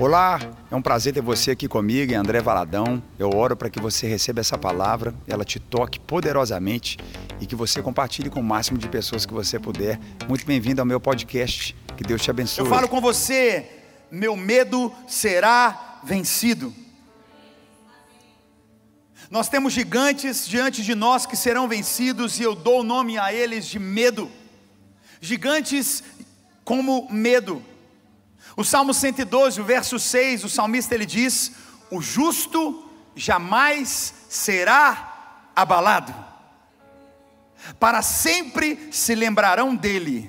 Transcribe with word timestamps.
Olá, 0.00 0.38
é 0.70 0.76
um 0.76 0.80
prazer 0.80 1.12
ter 1.12 1.20
você 1.20 1.50
aqui 1.50 1.66
comigo, 1.66 2.14
André 2.14 2.40
Valadão. 2.40 3.02
Eu 3.18 3.30
oro 3.34 3.56
para 3.56 3.68
que 3.68 3.80
você 3.80 4.06
receba 4.06 4.38
essa 4.38 4.56
palavra, 4.56 5.12
ela 5.26 5.44
te 5.44 5.58
toque 5.58 5.98
poderosamente 5.98 6.96
e 7.40 7.46
que 7.46 7.56
você 7.56 7.82
compartilhe 7.82 8.30
com 8.30 8.38
o 8.38 8.44
máximo 8.44 8.78
de 8.78 8.88
pessoas 8.88 9.26
que 9.26 9.34
você 9.34 9.58
puder. 9.58 9.98
Muito 10.28 10.46
bem-vindo 10.46 10.80
ao 10.80 10.86
meu 10.86 11.00
podcast. 11.00 11.74
Que 11.96 12.04
Deus 12.04 12.22
te 12.22 12.30
abençoe. 12.30 12.64
Eu 12.64 12.70
falo 12.70 12.86
com 12.86 13.00
você, 13.00 13.68
meu 14.08 14.36
medo 14.36 14.92
será 15.08 15.98
vencido. 16.04 16.72
Nós 19.28 19.48
temos 19.48 19.72
gigantes 19.72 20.46
diante 20.46 20.84
de 20.84 20.94
nós 20.94 21.26
que 21.26 21.36
serão 21.36 21.66
vencidos 21.66 22.38
e 22.38 22.44
eu 22.44 22.54
dou 22.54 22.82
o 22.82 22.84
nome 22.84 23.18
a 23.18 23.34
eles 23.34 23.66
de 23.66 23.80
medo. 23.80 24.30
Gigantes 25.20 26.04
como 26.62 27.08
medo. 27.10 27.60
O 28.58 28.64
Salmo 28.64 28.92
112, 28.92 29.60
o 29.60 29.64
verso 29.64 30.00
6, 30.00 30.42
o 30.42 30.48
salmista 30.48 30.92
ele 30.92 31.06
diz: 31.06 31.52
O 31.92 32.02
justo 32.02 32.90
jamais 33.14 34.12
será 34.28 35.46
abalado, 35.54 36.12
para 37.78 38.02
sempre 38.02 38.88
se 38.90 39.14
lembrarão 39.14 39.76
dele, 39.76 40.28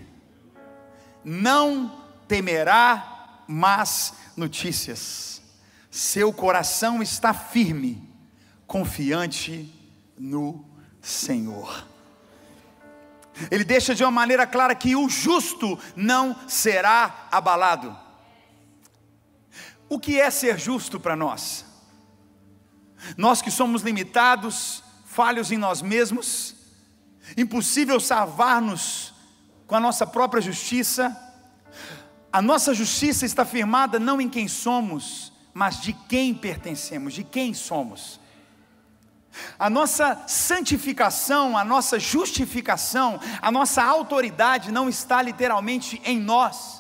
não 1.26 2.04
temerá 2.28 3.42
más 3.48 4.14
notícias, 4.38 5.42
seu 5.90 6.32
coração 6.32 7.02
está 7.02 7.34
firme, 7.34 8.14
confiante 8.68 9.74
no 10.16 10.64
Senhor. 11.02 11.84
Ele 13.50 13.64
deixa 13.64 13.96
de 13.96 14.04
uma 14.04 14.12
maneira 14.12 14.46
clara 14.46 14.76
que 14.76 14.96
o 14.96 15.10
justo 15.10 15.80
não 15.96 16.36
será 16.48 17.28
abalado. 17.32 18.09
O 19.90 20.00
que 20.00 20.20
é 20.20 20.30
ser 20.30 20.60
justo 20.60 21.00
para 21.00 21.16
nós? 21.16 21.66
Nós 23.18 23.42
que 23.42 23.50
somos 23.50 23.82
limitados, 23.82 24.84
falhos 25.06 25.52
em 25.52 25.58
nós 25.58 25.82
mesmos, 25.82 26.56
impossível 27.36 28.00
salvar-nos 28.00 29.14
com 29.66 29.76
a 29.76 29.80
nossa 29.80 30.06
própria 30.06 30.42
justiça, 30.42 31.18
a 32.32 32.42
nossa 32.42 32.74
justiça 32.74 33.26
está 33.26 33.44
firmada 33.44 34.00
não 34.00 34.22
em 34.22 34.30
quem 34.30 34.48
somos, 34.48 35.34
mas 35.54 35.82
de 35.82 35.94
quem 35.94 36.34
pertencemos, 36.34 37.14
de 37.14 37.24
quem 37.24 37.54
somos. 37.54 38.20
A 39.58 39.70
nossa 39.70 40.24
santificação, 40.28 41.58
a 41.58 41.64
nossa 41.64 42.00
justificação, 42.00 43.20
a 43.42 43.52
nossa 43.52 43.84
autoridade 43.84 44.72
não 44.72 44.88
está 44.88 45.22
literalmente 45.22 46.02
em 46.06 46.20
nós, 46.20 46.79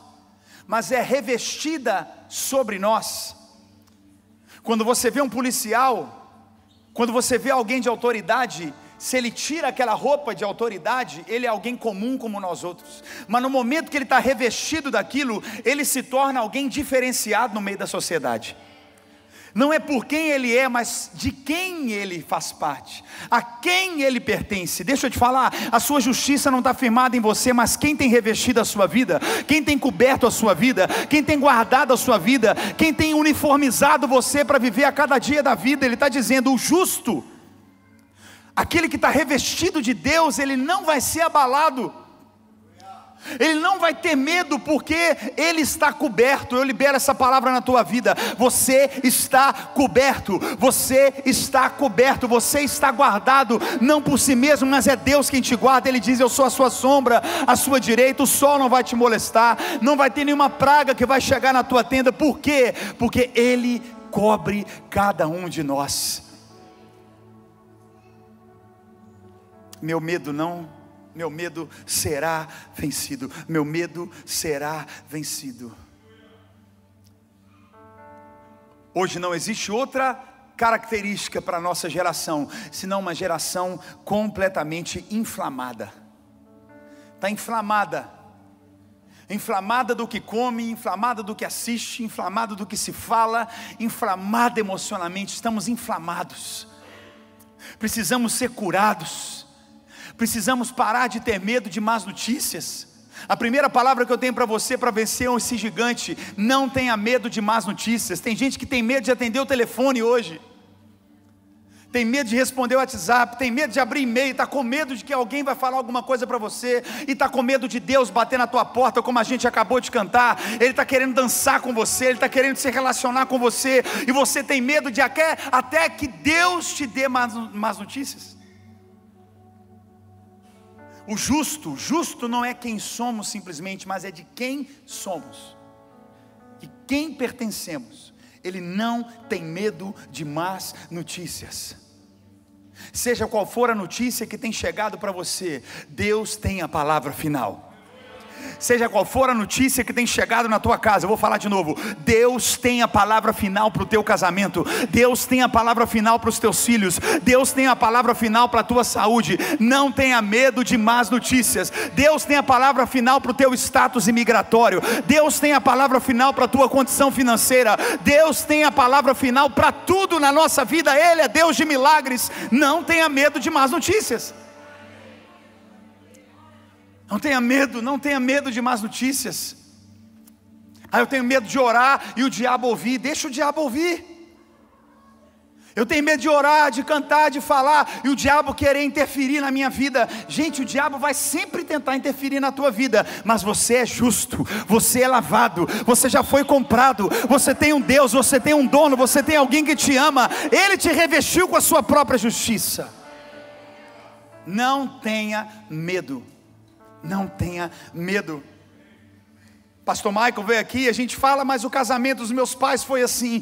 mas 0.69 0.91
é 0.91 1.01
revestida 1.01 2.07
sobre 2.27 2.77
nós. 2.77 3.35
Quando 4.61 4.85
você 4.85 5.09
vê 5.09 5.19
um 5.19 5.27
policial, 5.27 6.31
quando 6.93 7.11
você 7.11 7.39
vê 7.39 7.49
alguém 7.49 7.81
de 7.81 7.89
autoridade, 7.89 8.71
se 8.95 9.17
ele 9.17 9.31
tira 9.31 9.69
aquela 9.69 9.95
roupa 9.95 10.35
de 10.35 10.43
autoridade, 10.43 11.25
ele 11.27 11.47
é 11.47 11.49
alguém 11.49 11.75
comum 11.75 12.19
como 12.19 12.39
nós 12.39 12.63
outros. 12.63 13.03
Mas 13.27 13.41
no 13.41 13.49
momento 13.49 13.89
que 13.89 13.97
ele 13.97 14.03
está 14.03 14.19
revestido 14.19 14.91
daquilo, 14.91 15.41
ele 15.65 15.83
se 15.83 16.03
torna 16.03 16.39
alguém 16.39 16.69
diferenciado 16.69 17.55
no 17.55 17.61
meio 17.61 17.79
da 17.79 17.87
sociedade. 17.87 18.55
Não 19.53 19.73
é 19.73 19.79
por 19.79 20.05
quem 20.05 20.29
ele 20.29 20.55
é, 20.55 20.69
mas 20.69 21.09
de 21.13 21.31
quem 21.31 21.91
ele 21.91 22.21
faz 22.21 22.51
parte, 22.51 23.03
a 23.29 23.41
quem 23.41 24.01
ele 24.01 24.19
pertence. 24.19 24.83
Deixa 24.83 25.07
eu 25.07 25.11
te 25.11 25.17
falar, 25.17 25.51
a 25.71 25.79
sua 25.79 25.99
justiça 25.99 26.51
não 26.51 26.59
está 26.59 26.73
firmada 26.73 27.17
em 27.17 27.19
você, 27.19 27.51
mas 27.51 27.75
quem 27.75 27.95
tem 27.95 28.09
revestido 28.09 28.59
a 28.59 28.65
sua 28.65 28.87
vida, 28.87 29.19
quem 29.47 29.63
tem 29.63 29.77
coberto 29.77 30.27
a 30.27 30.31
sua 30.31 30.53
vida, 30.53 30.87
quem 31.09 31.23
tem 31.23 31.39
guardado 31.39 31.93
a 31.93 31.97
sua 31.97 32.17
vida, 32.17 32.55
quem 32.77 32.93
tem 32.93 33.13
uniformizado 33.13 34.07
você 34.07 34.45
para 34.45 34.59
viver 34.59 34.83
a 34.83 34.91
cada 34.91 35.17
dia 35.17 35.41
da 35.41 35.55
vida, 35.55 35.85
ele 35.85 35.95
está 35.95 36.09
dizendo: 36.09 36.53
o 36.53 36.57
justo, 36.57 37.23
aquele 38.55 38.87
que 38.87 38.97
está 38.97 39.09
revestido 39.09 39.81
de 39.81 39.93
Deus, 39.93 40.37
ele 40.37 40.55
não 40.55 40.85
vai 40.85 41.01
ser 41.01 41.21
abalado 41.21 41.93
ele 43.39 43.59
não 43.59 43.79
vai 43.79 43.93
ter 43.93 44.15
medo 44.15 44.57
porque 44.59 45.15
ele 45.35 45.61
está 45.61 45.91
coberto. 45.91 46.55
Eu 46.55 46.63
libero 46.63 46.95
essa 46.95 47.13
palavra 47.13 47.51
na 47.51 47.61
tua 47.61 47.83
vida. 47.83 48.15
Você 48.37 48.89
está 49.03 49.51
coberto, 49.51 50.39
você 50.57 51.13
está 51.25 51.69
coberto, 51.69 52.27
você 52.27 52.61
está 52.61 52.91
guardado, 52.91 53.59
não 53.81 54.01
por 54.01 54.17
si 54.17 54.35
mesmo, 54.35 54.67
mas 54.67 54.87
é 54.87 54.95
Deus 54.95 55.29
quem 55.29 55.41
te 55.41 55.55
guarda. 55.55 55.89
Ele 55.89 55.99
diz: 55.99 56.19
Eu 56.19 56.29
sou 56.29 56.45
a 56.45 56.49
sua 56.49 56.69
sombra, 56.69 57.21
a 57.45 57.55
sua 57.55 57.79
direita, 57.79 58.23
o 58.23 58.27
sol 58.27 58.57
não 58.57 58.69
vai 58.69 58.83
te 58.83 58.95
molestar, 58.95 59.57
não 59.81 59.97
vai 59.97 60.09
ter 60.09 60.23
nenhuma 60.23 60.49
praga 60.49 60.95
que 60.95 61.05
vai 61.05 61.19
chegar 61.19 61.53
na 61.53 61.63
tua 61.63 61.83
tenda. 61.83 62.11
Por 62.11 62.39
quê? 62.39 62.73
Porque 62.97 63.31
Ele 63.35 63.81
cobre 64.09 64.65
cada 64.89 65.27
um 65.27 65.47
de 65.49 65.61
nós. 65.61 66.23
Meu 69.81 70.01
medo 70.01 70.33
não 70.33 70.78
meu 71.13 71.29
medo 71.29 71.69
será 71.85 72.47
vencido, 72.75 73.31
meu 73.47 73.65
medo 73.65 74.11
será 74.25 74.85
vencido. 75.07 75.75
Hoje 78.93 79.19
não 79.19 79.33
existe 79.33 79.71
outra 79.71 80.13
característica 80.57 81.41
para 81.41 81.57
a 81.57 81.61
nossa 81.61 81.89
geração, 81.89 82.49
senão 82.71 82.99
uma 82.99 83.15
geração 83.15 83.79
completamente 84.03 85.05
inflamada. 85.09 85.93
Está 87.15 87.29
inflamada. 87.29 88.09
Inflamada 89.29 89.93
do 89.93 90.07
que 90.07 90.19
come, 90.19 90.71
inflamada 90.71 91.21
do 91.21 91.35
que 91.35 91.45
assiste, 91.45 92.03
inflamada 92.03 92.55
do 92.55 92.65
que 92.65 92.75
se 92.75 92.91
fala, 92.91 93.47
inflamada 93.79 94.59
emocionalmente, 94.59 95.35
estamos 95.35 95.67
inflamados. 95.67 96.67
Precisamos 97.77 98.33
ser 98.33 98.49
curados 98.49 99.47
Precisamos 100.19 100.69
parar 100.69 101.07
de 101.07 101.21
ter 101.21 101.39
medo 101.39 101.69
de 101.69 101.79
más 101.79 102.05
notícias. 102.05 102.85
A 103.25 103.37
primeira 103.37 103.69
palavra 103.69 104.05
que 104.05 104.11
eu 104.11 104.17
tenho 104.17 104.33
para 104.33 104.45
você 104.45 104.77
para 104.77 104.91
vencer 104.91 105.29
esse 105.31 105.55
gigante, 105.55 106.17
não 106.35 106.67
tenha 106.67 106.97
medo 106.97 107.29
de 107.29 107.39
más 107.39 107.65
notícias. 107.65 108.19
Tem 108.19 108.35
gente 108.35 108.59
que 108.59 108.65
tem 108.65 108.83
medo 108.83 109.05
de 109.05 109.11
atender 109.11 109.39
o 109.39 109.45
telefone 109.45 110.03
hoje. 110.03 110.41
Tem 111.89 112.03
medo 112.03 112.29
de 112.29 112.35
responder 112.35 112.75
o 112.75 112.79
WhatsApp, 112.79 113.39
tem 113.39 113.49
medo 113.49 113.71
de 113.71 113.79
abrir 113.79 114.01
e-mail, 114.01 114.31
está 114.31 114.45
com 114.45 114.61
medo 114.61 114.93
de 114.93 115.05
que 115.05 115.13
alguém 115.13 115.41
vai 115.41 115.55
falar 115.55 115.77
alguma 115.77 116.03
coisa 116.03 116.27
para 116.27 116.37
você, 116.37 116.83
e 117.07 117.13
está 117.13 117.29
com 117.29 117.41
medo 117.41 117.67
de 117.67 117.79
Deus 117.79 118.09
bater 118.09 118.37
na 118.37 118.45
tua 118.45 118.65
porta, 118.65 119.01
como 119.01 119.19
a 119.19 119.23
gente 119.23 119.47
acabou 119.47 119.79
de 119.79 119.89
cantar. 119.89 120.37
Ele 120.59 120.71
está 120.71 120.85
querendo 120.85 121.15
dançar 121.15 121.61
com 121.61 121.73
você, 121.73 122.07
ele 122.07 122.13
está 122.15 122.27
querendo 122.27 122.57
se 122.57 122.69
relacionar 122.69 123.25
com 123.25 123.39
você, 123.39 123.83
e 124.05 124.11
você 124.11 124.43
tem 124.43 124.59
medo 124.59 124.91
de 124.91 124.99
até, 124.99 125.37
até 125.49 125.87
que 125.89 126.07
Deus 126.07 126.73
te 126.73 126.85
dê 126.85 127.07
más, 127.07 127.33
más 127.53 127.79
notícias. 127.79 128.38
O 131.09 131.17
justo, 131.17 131.75
justo 131.75 132.27
não 132.27 132.45
é 132.45 132.53
quem 132.53 132.77
somos 132.77 133.29
simplesmente, 133.29 133.87
mas 133.87 134.05
é 134.05 134.11
de 134.11 134.23
quem 134.35 134.69
somos, 134.85 135.57
de 136.59 136.69
quem 136.85 137.11
pertencemos. 137.11 138.13
Ele 138.43 138.61
não 138.61 139.01
tem 139.27 139.43
medo 139.43 139.95
de 140.11 140.23
más 140.23 140.75
notícias. 140.91 141.75
Seja 142.93 143.27
qual 143.27 143.47
for 143.47 143.71
a 143.71 143.75
notícia 143.75 144.27
que 144.27 144.37
tem 144.37 144.53
chegado 144.53 144.99
para 144.99 145.11
você, 145.11 145.63
Deus 145.89 146.35
tem 146.35 146.61
a 146.61 146.67
palavra 146.67 147.11
final 147.11 147.68
seja 148.59 148.89
qual 148.89 149.05
for 149.05 149.29
a 149.29 149.33
notícia 149.33 149.83
que 149.83 149.93
tem 149.93 150.05
chegado 150.05 150.49
na 150.49 150.59
tua 150.59 150.77
casa, 150.77 151.05
eu 151.05 151.07
vou 151.07 151.17
falar 151.17 151.37
de 151.37 151.49
novo: 151.49 151.77
Deus 151.99 152.57
tem 152.57 152.81
a 152.81 152.87
palavra 152.87 153.33
final 153.33 153.71
para 153.71 153.83
o 153.83 153.85
teu 153.85 154.03
casamento, 154.03 154.65
Deus 154.89 155.25
tem 155.25 155.41
a 155.41 155.49
palavra 155.49 155.85
final 155.87 156.19
para 156.19 156.29
os 156.29 156.39
teus 156.39 156.65
filhos, 156.65 156.99
Deus 157.21 157.51
tem 157.51 157.67
a 157.67 157.75
palavra 157.75 158.13
final 158.15 158.49
para 158.49 158.61
a 158.61 158.63
tua 158.63 158.83
saúde. 158.83 159.37
Não 159.59 159.91
tenha 159.91 160.21
medo 160.21 160.63
de 160.63 160.77
más 160.77 161.09
notícias, 161.09 161.71
Deus 161.93 162.25
tem 162.25 162.37
a 162.37 162.43
palavra 162.43 162.85
final 162.85 163.19
para 163.21 163.31
o 163.31 163.35
teu 163.35 163.53
status 163.53 164.07
imigratório, 164.07 164.81
Deus 165.05 165.39
tem 165.39 165.53
a 165.53 165.61
palavra 165.61 165.99
final 165.99 166.33
para 166.33 166.45
a 166.45 166.49
tua 166.49 166.69
condição 166.69 167.11
financeira, 167.11 167.77
Deus 168.01 168.43
tem 168.43 168.63
a 168.63 168.71
palavra 168.71 169.13
final 169.13 169.49
para 169.49 169.71
tudo 169.71 170.19
na 170.19 170.31
nossa 170.31 170.65
vida, 170.65 170.97
Ele 170.97 171.21
é 171.21 171.27
Deus 171.27 171.55
de 171.55 171.65
milagres. 171.65 172.31
Não 172.51 172.83
tenha 172.83 173.07
medo 173.09 173.39
de 173.39 173.49
más 173.49 173.71
notícias. 173.71 174.33
Não 177.09 177.19
tenha 177.19 177.41
medo, 177.41 177.81
não 177.81 177.97
tenha 177.97 178.19
medo 178.19 178.51
de 178.51 178.61
más 178.61 178.81
notícias. 178.81 179.57
Ah, 180.91 180.99
eu 180.99 181.07
tenho 181.07 181.23
medo 181.23 181.47
de 181.47 181.57
orar 181.57 182.13
e 182.15 182.23
o 182.23 182.29
diabo 182.29 182.67
ouvir. 182.67 182.97
Deixa 182.97 183.27
o 183.27 183.31
diabo 183.31 183.61
ouvir. 183.61 184.09
Eu 185.75 185.85
tenho 185.85 186.03
medo 186.03 186.19
de 186.19 186.27
orar, 186.27 186.71
de 186.71 186.83
cantar, 186.83 187.29
de 187.29 187.39
falar 187.39 188.01
e 188.03 188.09
o 188.09 188.15
diabo 188.15 188.53
querer 188.53 188.83
interferir 188.83 189.39
na 189.39 189.49
minha 189.49 189.69
vida. 189.69 190.09
Gente, 190.27 190.61
o 190.61 190.65
diabo 190.65 190.97
vai 190.97 191.13
sempre 191.13 191.63
tentar 191.63 191.95
interferir 191.95 192.39
na 192.39 192.51
tua 192.51 192.69
vida, 192.69 193.05
mas 193.23 193.43
você 193.43 193.75
é 193.75 193.85
justo, 193.85 194.45
você 194.67 195.03
é 195.03 195.07
lavado, 195.07 195.67
você 195.85 196.09
já 196.09 196.23
foi 196.23 196.43
comprado, 196.43 197.09
você 197.27 197.55
tem 197.55 197.71
um 197.71 197.79
Deus, 197.79 198.11
você 198.11 198.39
tem 198.39 198.53
um 198.53 198.65
dono, 198.65 198.97
você 198.97 199.23
tem 199.23 199.37
alguém 199.37 199.63
que 199.63 199.75
te 199.75 199.95
ama. 199.95 200.29
Ele 200.51 200.77
te 200.77 200.91
revestiu 200.91 201.47
com 201.47 201.55
a 201.55 201.61
sua 201.61 201.81
própria 201.81 202.17
justiça. 202.17 202.91
Não 204.45 204.99
tenha 204.99 205.47
medo. 205.69 206.38
Não 207.03 207.27
tenha 207.27 207.71
medo. 207.93 208.43
Pastor 209.89 210.11
Michael 210.11 210.43
veio 210.45 210.59
aqui, 210.59 210.87
a 210.87 210.93
gente 210.93 211.15
fala, 211.15 211.43
mas 211.43 211.63
o 211.63 211.69
casamento 211.69 212.19
dos 212.19 212.31
meus 212.31 212.53
pais 212.53 212.83
foi 212.83 213.01
assim. 213.01 213.41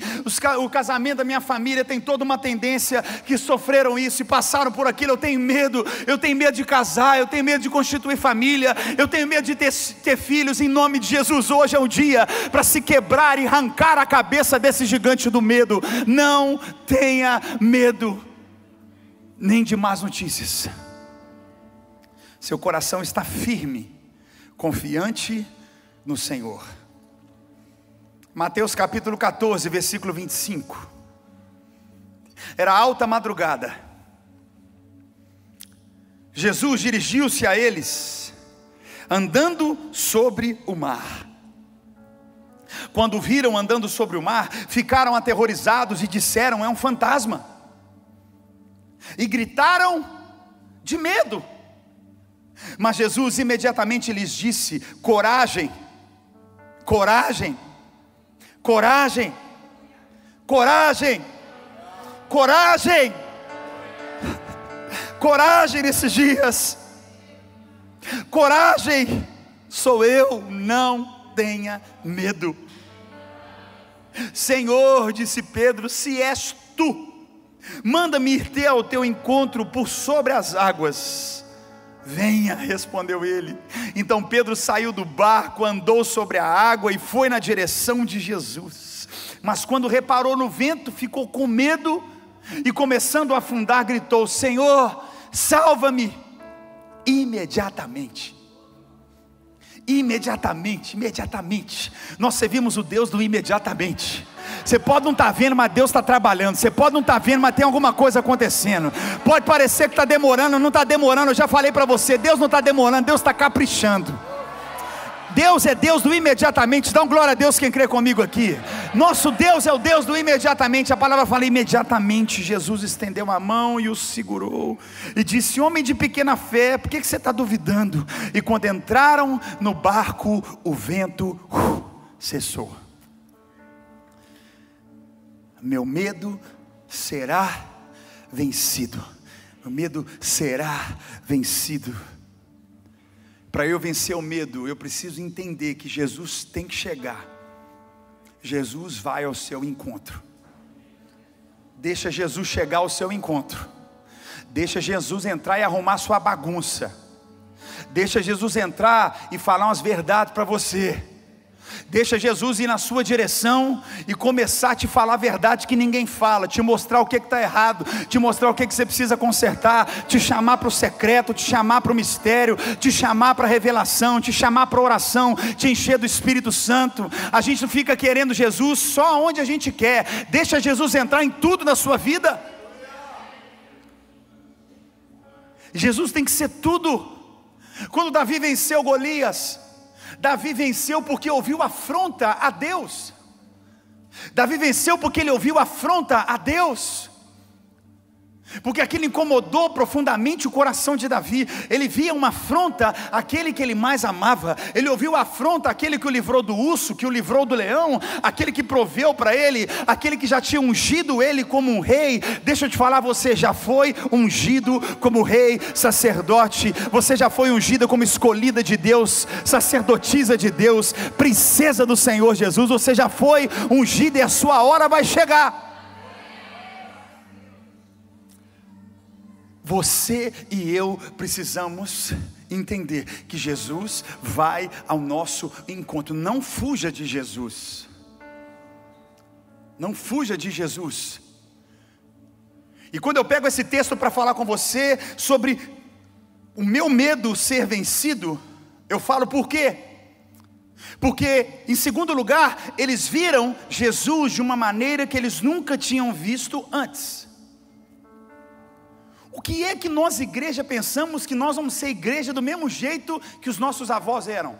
o 0.63 0.69
casamento 0.69 1.17
da 1.17 1.25
minha 1.25 1.41
família 1.41 1.83
tem 1.83 1.99
toda 1.99 2.23
uma 2.23 2.37
tendência 2.37 3.01
que 3.01 3.37
sofreram 3.37 3.99
isso 3.99 4.21
e 4.21 4.25
passaram 4.25 4.71
por 4.71 4.87
aquilo. 4.87 5.11
Eu 5.11 5.17
tenho 5.17 5.41
medo, 5.41 5.85
eu 6.05 6.17
tenho 6.17 6.37
medo 6.37 6.55
de 6.55 6.63
casar, 6.63 7.19
eu 7.19 7.27
tenho 7.27 7.43
medo 7.43 7.63
de 7.63 7.69
constituir 7.69 8.15
família, 8.15 8.73
eu 8.97 9.09
tenho 9.09 9.27
medo 9.27 9.43
de 9.43 9.55
ter, 9.55 9.73
ter 10.01 10.15
filhos. 10.15 10.61
Em 10.61 10.69
nome 10.69 10.99
de 10.99 11.07
Jesus, 11.07 11.51
hoje 11.51 11.75
é 11.75 11.79
o 11.79 11.85
dia 11.85 12.25
para 12.49 12.63
se 12.63 12.79
quebrar 12.79 13.37
e 13.37 13.45
arrancar 13.45 13.97
a 13.97 14.05
cabeça 14.05 14.57
desse 14.57 14.85
gigante 14.85 15.29
do 15.29 15.41
medo. 15.41 15.81
Não 16.07 16.57
tenha 16.85 17.41
medo, 17.59 18.23
nem 19.37 19.65
de 19.65 19.75
más 19.75 20.01
notícias. 20.01 20.86
Seu 22.39 22.57
coração 22.57 23.01
está 23.01 23.23
firme, 23.23 23.95
confiante 24.55 25.45
no 26.05 26.15
Senhor. 26.15 26.63
Mateus 28.33 28.75
capítulo 28.75 29.17
14, 29.17 29.67
versículo 29.67 30.13
25. 30.13 30.91
Era 32.55 32.71
alta 32.71 33.07
madrugada. 33.07 33.75
Jesus 36.31 36.81
dirigiu-se 36.81 37.47
a 37.47 37.57
eles, 37.57 38.31
andando 39.09 39.89
sobre 39.91 40.61
o 40.67 40.75
mar. 40.75 41.27
Quando 42.93 43.19
viram 43.19 43.57
andando 43.57 43.89
sobre 43.89 44.17
o 44.17 44.21
mar, 44.21 44.51
ficaram 44.51 45.15
aterrorizados 45.15 46.03
e 46.03 46.07
disseram: 46.07 46.63
É 46.63 46.69
um 46.69 46.75
fantasma. 46.75 47.43
E 49.17 49.25
gritaram 49.25 50.05
de 50.83 50.97
medo. 50.97 51.43
Mas 52.77 52.95
Jesus 52.95 53.39
imediatamente 53.39 54.11
lhes 54.11 54.31
disse: 54.31 54.79
Coragem 55.01 55.71
Coragem, 56.87 57.59
coragem, 58.63 59.33
coragem, 60.47 61.21
coragem, 62.29 63.13
coragem 65.19 65.81
nesses 65.81 66.13
dias, 66.13 66.77
coragem, 68.31 69.27
sou 69.67 70.05
eu, 70.05 70.41
não 70.49 71.33
tenha 71.35 71.81
medo. 72.05 72.55
Senhor, 74.33 75.11
disse 75.11 75.43
Pedro, 75.43 75.89
se 75.89 76.21
és 76.21 76.55
tu, 76.77 77.27
manda-me 77.83 78.31
ir 78.35 78.49
ter 78.49 78.67
ao 78.67 78.81
teu 78.81 79.03
encontro 79.03 79.65
por 79.65 79.89
sobre 79.89 80.31
as 80.31 80.55
águas. 80.55 81.36
Venha, 82.09 82.55
respondeu 82.55 83.25
ele. 83.25 83.57
Então 83.93 84.23
Pedro 84.23 84.55
saiu 84.55 84.93
do 84.93 85.03
barco, 85.03 85.65
andou 85.65 86.05
sobre 86.05 86.37
a 86.37 86.45
água 86.45 86.89
e 86.89 86.97
foi 86.97 87.27
na 87.27 87.37
direção 87.37 88.05
de 88.05 88.17
Jesus. 88.17 89.09
Mas 89.41 89.65
quando 89.65 89.89
reparou 89.89 90.37
no 90.37 90.49
vento, 90.49 90.89
ficou 90.89 91.27
com 91.27 91.45
medo 91.45 92.01
e, 92.63 92.71
começando 92.71 93.33
a 93.33 93.39
afundar, 93.39 93.85
gritou: 93.85 94.25
Senhor, 94.25 95.03
salva-me! 95.33 96.17
Imediatamente 97.05 98.37
imediatamente, 99.87 100.95
imediatamente. 100.95 101.93
Nós 102.19 102.35
servimos 102.35 102.75
o 102.75 102.83
Deus 102.83 103.09
do 103.09 103.21
imediatamente. 103.21 104.27
Você 104.63 104.79
pode 104.79 105.05
não 105.05 105.11
estar 105.11 105.25
tá 105.25 105.31
vendo, 105.31 105.55
mas 105.55 105.71
Deus 105.71 105.89
está 105.89 106.01
trabalhando. 106.01 106.55
Você 106.55 106.71
pode 106.71 106.93
não 106.93 107.01
estar 107.01 107.13
tá 107.13 107.19
vendo, 107.19 107.41
mas 107.41 107.55
tem 107.55 107.65
alguma 107.65 107.93
coisa 107.93 108.19
acontecendo. 108.19 108.91
Pode 109.23 109.45
parecer 109.45 109.87
que 109.87 109.93
está 109.93 110.05
demorando, 110.05 110.59
não 110.59 110.69
está 110.69 110.83
demorando. 110.83 111.31
Eu 111.31 111.35
já 111.35 111.47
falei 111.47 111.71
para 111.71 111.85
você: 111.85 112.17
Deus 112.17 112.39
não 112.39 112.45
está 112.47 112.61
demorando, 112.61 113.05
Deus 113.05 113.19
está 113.21 113.33
caprichando. 113.33 114.17
Deus 115.37 115.67
é 115.67 115.75
Deus 115.75 116.01
do 116.01 116.11
imediatamente. 116.15 116.91
Dá 116.91 117.03
um 117.03 117.07
glória 117.07 117.33
a 117.33 117.35
Deus 117.35 117.59
quem 117.59 117.69
crê 117.69 117.87
comigo 117.87 118.23
aqui. 118.23 118.57
Nosso 118.95 119.29
Deus 119.29 119.67
é 119.67 119.71
o 119.71 119.77
Deus 119.77 120.03
do 120.03 120.17
imediatamente. 120.17 120.91
A 120.91 120.97
palavra 120.97 121.27
fala 121.27 121.45
imediatamente. 121.45 122.41
Jesus 122.41 122.81
estendeu 122.81 123.29
a 123.29 123.39
mão 123.39 123.79
e 123.79 123.87
o 123.87 123.95
segurou 123.95 124.79
e 125.15 125.23
disse: 125.23 125.61
Homem 125.61 125.83
de 125.83 125.93
pequena 125.93 126.35
fé, 126.35 126.75
por 126.75 126.89
que, 126.89 126.99
que 126.99 127.05
você 127.05 127.17
está 127.17 127.31
duvidando? 127.31 128.03
E 128.33 128.41
quando 128.41 128.65
entraram 128.65 129.39
no 129.59 129.75
barco, 129.75 130.43
o 130.63 130.73
vento 130.73 131.39
uh, 131.51 131.83
cessou 132.17 132.86
meu 135.67 135.83
medo 135.83 136.39
será 136.87 137.65
vencido. 138.31 139.03
Meu 139.61 139.69
medo 139.69 140.07
será 140.21 140.97
vencido. 141.25 141.93
Para 143.51 143.67
eu 143.67 143.77
vencer 143.77 144.15
o 144.15 144.21
medo, 144.21 144.65
eu 144.65 144.77
preciso 144.77 145.21
entender 145.21 145.75
que 145.75 145.89
Jesus 145.89 146.45
tem 146.45 146.65
que 146.65 146.73
chegar. 146.73 147.25
Jesus 148.41 148.97
vai 148.97 149.25
ao 149.25 149.33
seu 149.33 149.61
encontro. 149.61 150.23
Deixa 151.77 152.09
Jesus 152.09 152.47
chegar 152.47 152.77
ao 152.77 152.89
seu 152.89 153.11
encontro. 153.11 153.67
Deixa 154.49 154.79
Jesus 154.79 155.25
entrar 155.25 155.59
e 155.59 155.63
arrumar 155.63 155.97
sua 155.97 156.17
bagunça. 156.17 156.95
Deixa 157.91 158.23
Jesus 158.23 158.55
entrar 158.55 159.27
e 159.33 159.37
falar 159.37 159.65
umas 159.65 159.81
verdades 159.81 160.33
para 160.33 160.45
você. 160.45 161.16
Deixa 161.89 162.19
Jesus 162.19 162.59
ir 162.59 162.67
na 162.67 162.77
sua 162.77 163.01
direção 163.01 163.81
e 164.05 164.13
começar 164.13 164.71
a 164.71 164.75
te 164.75 164.87
falar 164.87 165.13
a 165.13 165.17
verdade 165.17 165.65
que 165.65 165.75
ninguém 165.75 166.05
fala, 166.05 166.45
te 166.45 166.61
mostrar 166.61 166.99
o 166.99 167.05
que 167.05 167.15
está 167.15 167.41
errado, 167.41 167.85
te 168.09 168.19
mostrar 168.19 168.49
o 168.49 168.53
que, 168.53 168.67
que 168.67 168.75
você 168.75 168.85
precisa 168.85 169.15
consertar, 169.15 170.05
te 170.05 170.19
chamar 170.19 170.57
para 170.57 170.67
o 170.67 170.71
secreto, 170.71 171.33
te 171.33 171.43
chamar 171.43 171.79
para 171.79 171.93
o 171.93 171.95
mistério, 171.95 172.57
te 172.77 172.91
chamar 172.91 173.35
para 173.35 173.45
a 173.45 173.49
revelação, 173.49 174.19
te 174.19 174.33
chamar 174.33 174.67
para 174.67 174.79
a 174.79 174.83
oração, 174.83 175.33
te 175.55 175.69
encher 175.69 175.97
do 175.97 176.05
Espírito 176.05 176.51
Santo. 176.51 177.09
A 177.31 177.39
gente 177.39 177.61
não 177.61 177.69
fica 177.69 177.95
querendo 177.95 178.33
Jesus 178.33 178.79
só 178.79 179.23
onde 179.23 179.39
a 179.39 179.45
gente 179.45 179.71
quer, 179.71 180.27
deixa 180.29 180.59
Jesus 180.59 180.93
entrar 180.93 181.23
em 181.23 181.29
tudo 181.29 181.63
na 181.63 181.75
sua 181.75 181.95
vida. 181.95 182.37
Jesus 185.73 186.11
tem 186.11 186.25
que 186.25 186.31
ser 186.31 186.49
tudo. 186.49 187.13
Quando 187.91 188.11
Davi 188.11 188.39
venceu 188.39 188.83
Golias, 188.83 189.66
Davi 190.19 190.53
venceu 190.53 191.01
porque 191.01 191.29
ouviu 191.29 191.61
afronta 191.61 192.31
a 192.31 192.49
Deus. 192.49 193.13
Davi 194.33 194.57
venceu 194.57 194.97
porque 194.97 195.21
ele 195.21 195.31
ouviu 195.31 195.59
afronta 195.59 196.25
a 196.27 196.37
Deus 196.37 197.09
porque 198.63 198.81
aquilo 198.81 199.05
incomodou 199.05 199.69
profundamente 199.69 200.47
o 200.47 200.51
coração 200.51 200.95
de 200.95 201.07
Davi. 201.07 201.47
Ele 201.69 201.87
via 201.87 202.13
uma 202.13 202.29
afronta 202.29 202.93
àquele 203.11 203.53
que 203.53 203.61
ele 203.61 203.75
mais 203.75 204.05
amava. 204.05 204.55
Ele 204.73 204.89
ouviu 204.89 205.15
a 205.15 205.21
afronta 205.21 205.69
àquele 205.69 205.99
que 205.99 206.07
o 206.07 206.09
livrou 206.09 206.41
do 206.41 206.55
urso, 206.55 206.95
que 206.95 207.05
o 207.05 207.09
livrou 207.09 207.45
do 207.45 207.55
leão, 207.55 207.99
aquele 208.23 208.51
que 208.51 208.63
proveu 208.63 209.13
para 209.13 209.35
ele, 209.35 209.67
aquele 209.85 210.17
que 210.17 210.27
já 210.27 210.39
tinha 210.41 210.61
ungido 210.61 211.21
ele 211.21 211.43
como 211.43 211.71
um 211.71 211.79
rei. 211.79 212.21
Deixa 212.43 212.65
eu 212.65 212.69
te 212.69 212.77
falar, 212.77 212.99
você 213.01 213.35
já 213.35 213.53
foi 213.53 213.95
ungido 214.11 214.81
como 214.99 215.23
rei, 215.23 215.59
sacerdote. 215.73 216.73
Você 216.91 217.15
já 217.15 217.29
foi 217.29 217.51
ungida 217.51 217.87
como 217.87 218.03
escolhida 218.03 218.63
de 218.63 218.77
Deus, 218.77 219.27
sacerdotisa 219.43 220.37
de 220.37 220.49
Deus, 220.49 220.93
princesa 221.17 221.85
do 221.85 221.95
Senhor 221.95 222.33
Jesus. 222.35 222.69
Você 222.69 222.95
já 222.95 223.09
foi 223.09 223.49
ungida 223.69 224.19
e 224.19 224.21
a 224.21 224.29
sua 224.29 224.63
hora 224.63 224.87
vai 224.87 225.03
chegar. 225.03 225.66
Você 229.67 230.33
e 230.49 230.73
eu 230.73 230.97
precisamos 231.17 232.13
entender 232.49 233.03
que 233.25 233.37
Jesus 233.37 234.01
vai 234.23 234.71
ao 234.87 234.97
nosso 234.97 235.51
encontro. 235.67 236.15
Não 236.15 236.41
fuja 236.41 236.89
de 236.89 237.05
Jesus. 237.05 237.85
Não 239.77 239.93
fuja 239.93 240.37
de 240.37 240.49
Jesus. 240.49 241.19
E 242.93 242.97
quando 242.97 243.17
eu 243.17 243.25
pego 243.25 243.45
esse 243.45 243.61
texto 243.61 243.97
para 243.97 244.09
falar 244.09 244.35
com 244.35 244.45
você 244.45 244.97
sobre 245.17 245.59
o 246.55 246.63
meu 246.63 246.87
medo 246.87 247.35
ser 247.35 247.65
vencido, 247.65 248.39
eu 248.87 249.01
falo 249.01 249.27
por 249.27 249.49
quê? 249.49 249.79
Porque, 250.97 251.45
em 251.67 251.75
segundo 251.75 252.13
lugar, 252.13 252.73
eles 252.77 253.05
viram 253.05 253.53
Jesus 253.69 254.31
de 254.31 254.41
uma 254.41 254.55
maneira 254.55 255.05
que 255.05 255.17
eles 255.17 255.41
nunca 255.41 255.77
tinham 255.77 256.13
visto 256.13 256.65
antes. 256.71 257.26
O 259.37 259.41
que 259.41 259.63
é 259.63 259.75
que 259.75 259.87
nós, 259.87 260.19
igreja, 260.19 260.63
pensamos 260.63 261.27
que 261.27 261.35
nós 261.35 261.55
vamos 261.55 261.75
ser 261.75 261.89
igreja 261.89 262.33
do 262.33 262.41
mesmo 262.41 262.67
jeito 262.67 263.21
que 263.39 263.51
os 263.51 263.59
nossos 263.59 263.91
avós 263.91 264.27
eram? 264.27 264.57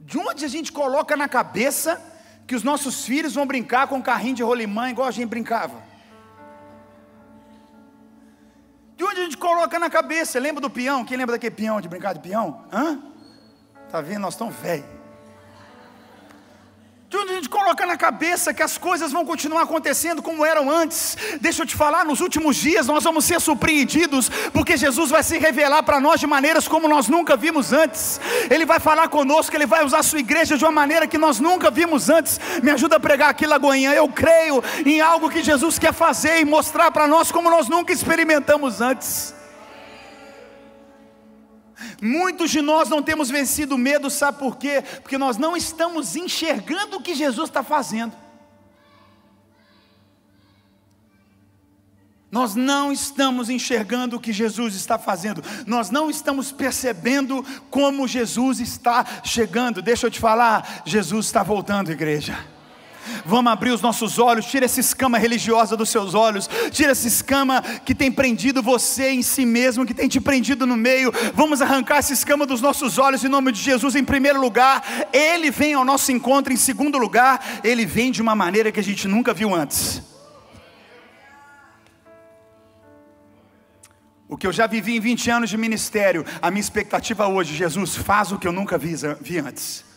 De 0.00 0.18
onde 0.18 0.44
a 0.44 0.48
gente 0.48 0.72
coloca 0.72 1.16
na 1.16 1.28
cabeça 1.28 2.02
que 2.44 2.56
os 2.56 2.64
nossos 2.64 3.04
filhos 3.04 3.36
vão 3.36 3.46
brincar 3.46 3.86
com 3.86 3.98
um 3.98 4.02
carrinho 4.02 4.34
de 4.34 4.42
rolimã 4.42 4.90
igual 4.90 5.06
a 5.06 5.12
gente 5.12 5.28
brincava? 5.28 5.80
De 8.96 9.04
onde 9.04 9.20
a 9.20 9.22
gente 9.22 9.36
coloca 9.36 9.78
na 9.78 9.88
cabeça? 9.88 10.40
Lembra 10.40 10.60
do 10.60 10.68
peão? 10.68 11.04
Quem 11.04 11.16
lembra 11.16 11.36
daquele 11.36 11.54
peão, 11.54 11.80
de 11.80 11.88
brincar 11.88 12.14
de 12.14 12.20
peão? 12.20 12.64
Hã? 12.72 13.00
Tá 13.92 14.00
vendo? 14.00 14.22
Nós 14.22 14.34
estamos 14.34 14.56
velhos. 14.56 15.03
Onde 17.16 17.32
a 17.32 17.34
gente 17.34 17.44
te 17.44 17.48
coloca 17.48 17.86
na 17.86 17.96
cabeça 17.96 18.52
que 18.52 18.62
as 18.62 18.76
coisas 18.78 19.12
vão 19.12 19.24
continuar 19.24 19.62
acontecendo 19.62 20.22
como 20.22 20.44
eram 20.44 20.70
antes. 20.70 21.16
Deixa 21.40 21.62
eu 21.62 21.66
te 21.66 21.76
falar, 21.76 22.04
nos 22.04 22.20
últimos 22.20 22.56
dias 22.56 22.86
nós 22.86 23.04
vamos 23.04 23.24
ser 23.24 23.40
surpreendidos, 23.40 24.28
porque 24.52 24.76
Jesus 24.76 25.10
vai 25.10 25.22
se 25.22 25.38
revelar 25.38 25.82
para 25.82 26.00
nós 26.00 26.18
de 26.20 26.26
maneiras 26.26 26.66
como 26.66 26.88
nós 26.88 27.08
nunca 27.08 27.36
vimos 27.36 27.72
antes. 27.72 28.20
Ele 28.50 28.66
vai 28.66 28.80
falar 28.80 29.08
conosco, 29.08 29.54
ele 29.54 29.66
vai 29.66 29.84
usar 29.84 29.98
a 29.98 30.02
sua 30.02 30.18
igreja 30.18 30.56
de 30.56 30.64
uma 30.64 30.72
maneira 30.72 31.06
que 31.06 31.18
nós 31.18 31.38
nunca 31.38 31.70
vimos 31.70 32.08
antes. 32.08 32.40
Me 32.62 32.70
ajuda 32.70 32.96
a 32.96 33.00
pregar 33.00 33.30
aqui, 33.30 33.46
Lagoinha. 33.46 33.92
Eu 33.92 34.08
creio 34.08 34.62
em 34.84 35.00
algo 35.00 35.30
que 35.30 35.42
Jesus 35.42 35.78
quer 35.78 35.92
fazer 35.92 36.40
e 36.40 36.44
mostrar 36.44 36.90
para 36.90 37.06
nós 37.06 37.30
como 37.30 37.50
nós 37.50 37.68
nunca 37.68 37.92
experimentamos 37.92 38.80
antes. 38.80 39.34
Muitos 42.00 42.50
de 42.50 42.60
nós 42.60 42.88
não 42.88 43.02
temos 43.02 43.30
vencido 43.30 43.74
o 43.74 43.78
medo, 43.78 44.10
sabe 44.10 44.38
por 44.38 44.56
quê? 44.56 44.82
Porque 45.02 45.18
nós 45.18 45.36
não 45.36 45.56
estamos 45.56 46.16
enxergando 46.16 46.96
o 46.96 47.02
que 47.02 47.14
Jesus 47.14 47.48
está 47.48 47.62
fazendo. 47.62 48.24
Nós 52.34 52.56
não 52.56 52.90
estamos 52.90 53.48
enxergando 53.48 54.16
o 54.16 54.20
que 54.20 54.32
Jesus 54.32 54.74
está 54.74 54.98
fazendo, 54.98 55.40
nós 55.68 55.88
não 55.88 56.10
estamos 56.10 56.50
percebendo 56.50 57.44
como 57.70 58.08
Jesus 58.08 58.58
está 58.58 59.06
chegando. 59.22 59.80
Deixa 59.80 60.08
eu 60.08 60.10
te 60.10 60.18
falar, 60.18 60.82
Jesus 60.84 61.26
está 61.26 61.44
voltando, 61.44 61.92
igreja. 61.92 62.53
Vamos 63.24 63.52
abrir 63.52 63.70
os 63.70 63.80
nossos 63.80 64.18
olhos, 64.18 64.46
tira 64.46 64.64
essa 64.64 64.80
escama 64.80 65.18
religiosa 65.18 65.76
dos 65.76 65.88
seus 65.88 66.14
olhos, 66.14 66.48
tira 66.70 66.92
essa 66.92 67.06
escama 67.06 67.62
que 67.62 67.94
tem 67.94 68.10
prendido 68.10 68.62
você 68.62 69.10
em 69.10 69.22
si 69.22 69.44
mesmo, 69.46 69.86
que 69.86 69.94
tem 69.94 70.08
te 70.08 70.20
prendido 70.20 70.66
no 70.66 70.76
meio. 70.76 71.12
Vamos 71.34 71.62
arrancar 71.62 71.98
essa 71.98 72.12
escama 72.12 72.46
dos 72.46 72.60
nossos 72.60 72.98
olhos 72.98 73.24
em 73.24 73.28
nome 73.28 73.52
de 73.52 73.60
Jesus, 73.60 73.94
em 73.94 74.04
primeiro 74.04 74.40
lugar. 74.40 74.82
Ele 75.12 75.50
vem 75.50 75.74
ao 75.74 75.84
nosso 75.84 76.12
encontro, 76.12 76.52
em 76.52 76.56
segundo 76.56 76.98
lugar, 76.98 77.60
ele 77.62 77.86
vem 77.86 78.10
de 78.10 78.22
uma 78.22 78.34
maneira 78.34 78.70
que 78.72 78.80
a 78.80 78.84
gente 78.84 79.06
nunca 79.08 79.32
viu 79.32 79.54
antes. 79.54 80.02
O 84.28 84.36
que 84.36 84.46
eu 84.46 84.52
já 84.52 84.66
vivi 84.66 84.96
em 84.96 85.00
20 85.00 85.30
anos 85.30 85.50
de 85.50 85.56
ministério, 85.56 86.24
a 86.42 86.50
minha 86.50 86.60
expectativa 86.60 87.28
hoje, 87.28 87.54
Jesus, 87.54 87.94
faz 87.94 88.32
o 88.32 88.38
que 88.38 88.48
eu 88.48 88.52
nunca 88.52 88.76
vi, 88.76 88.94
vi 89.20 89.38
antes 89.38 89.93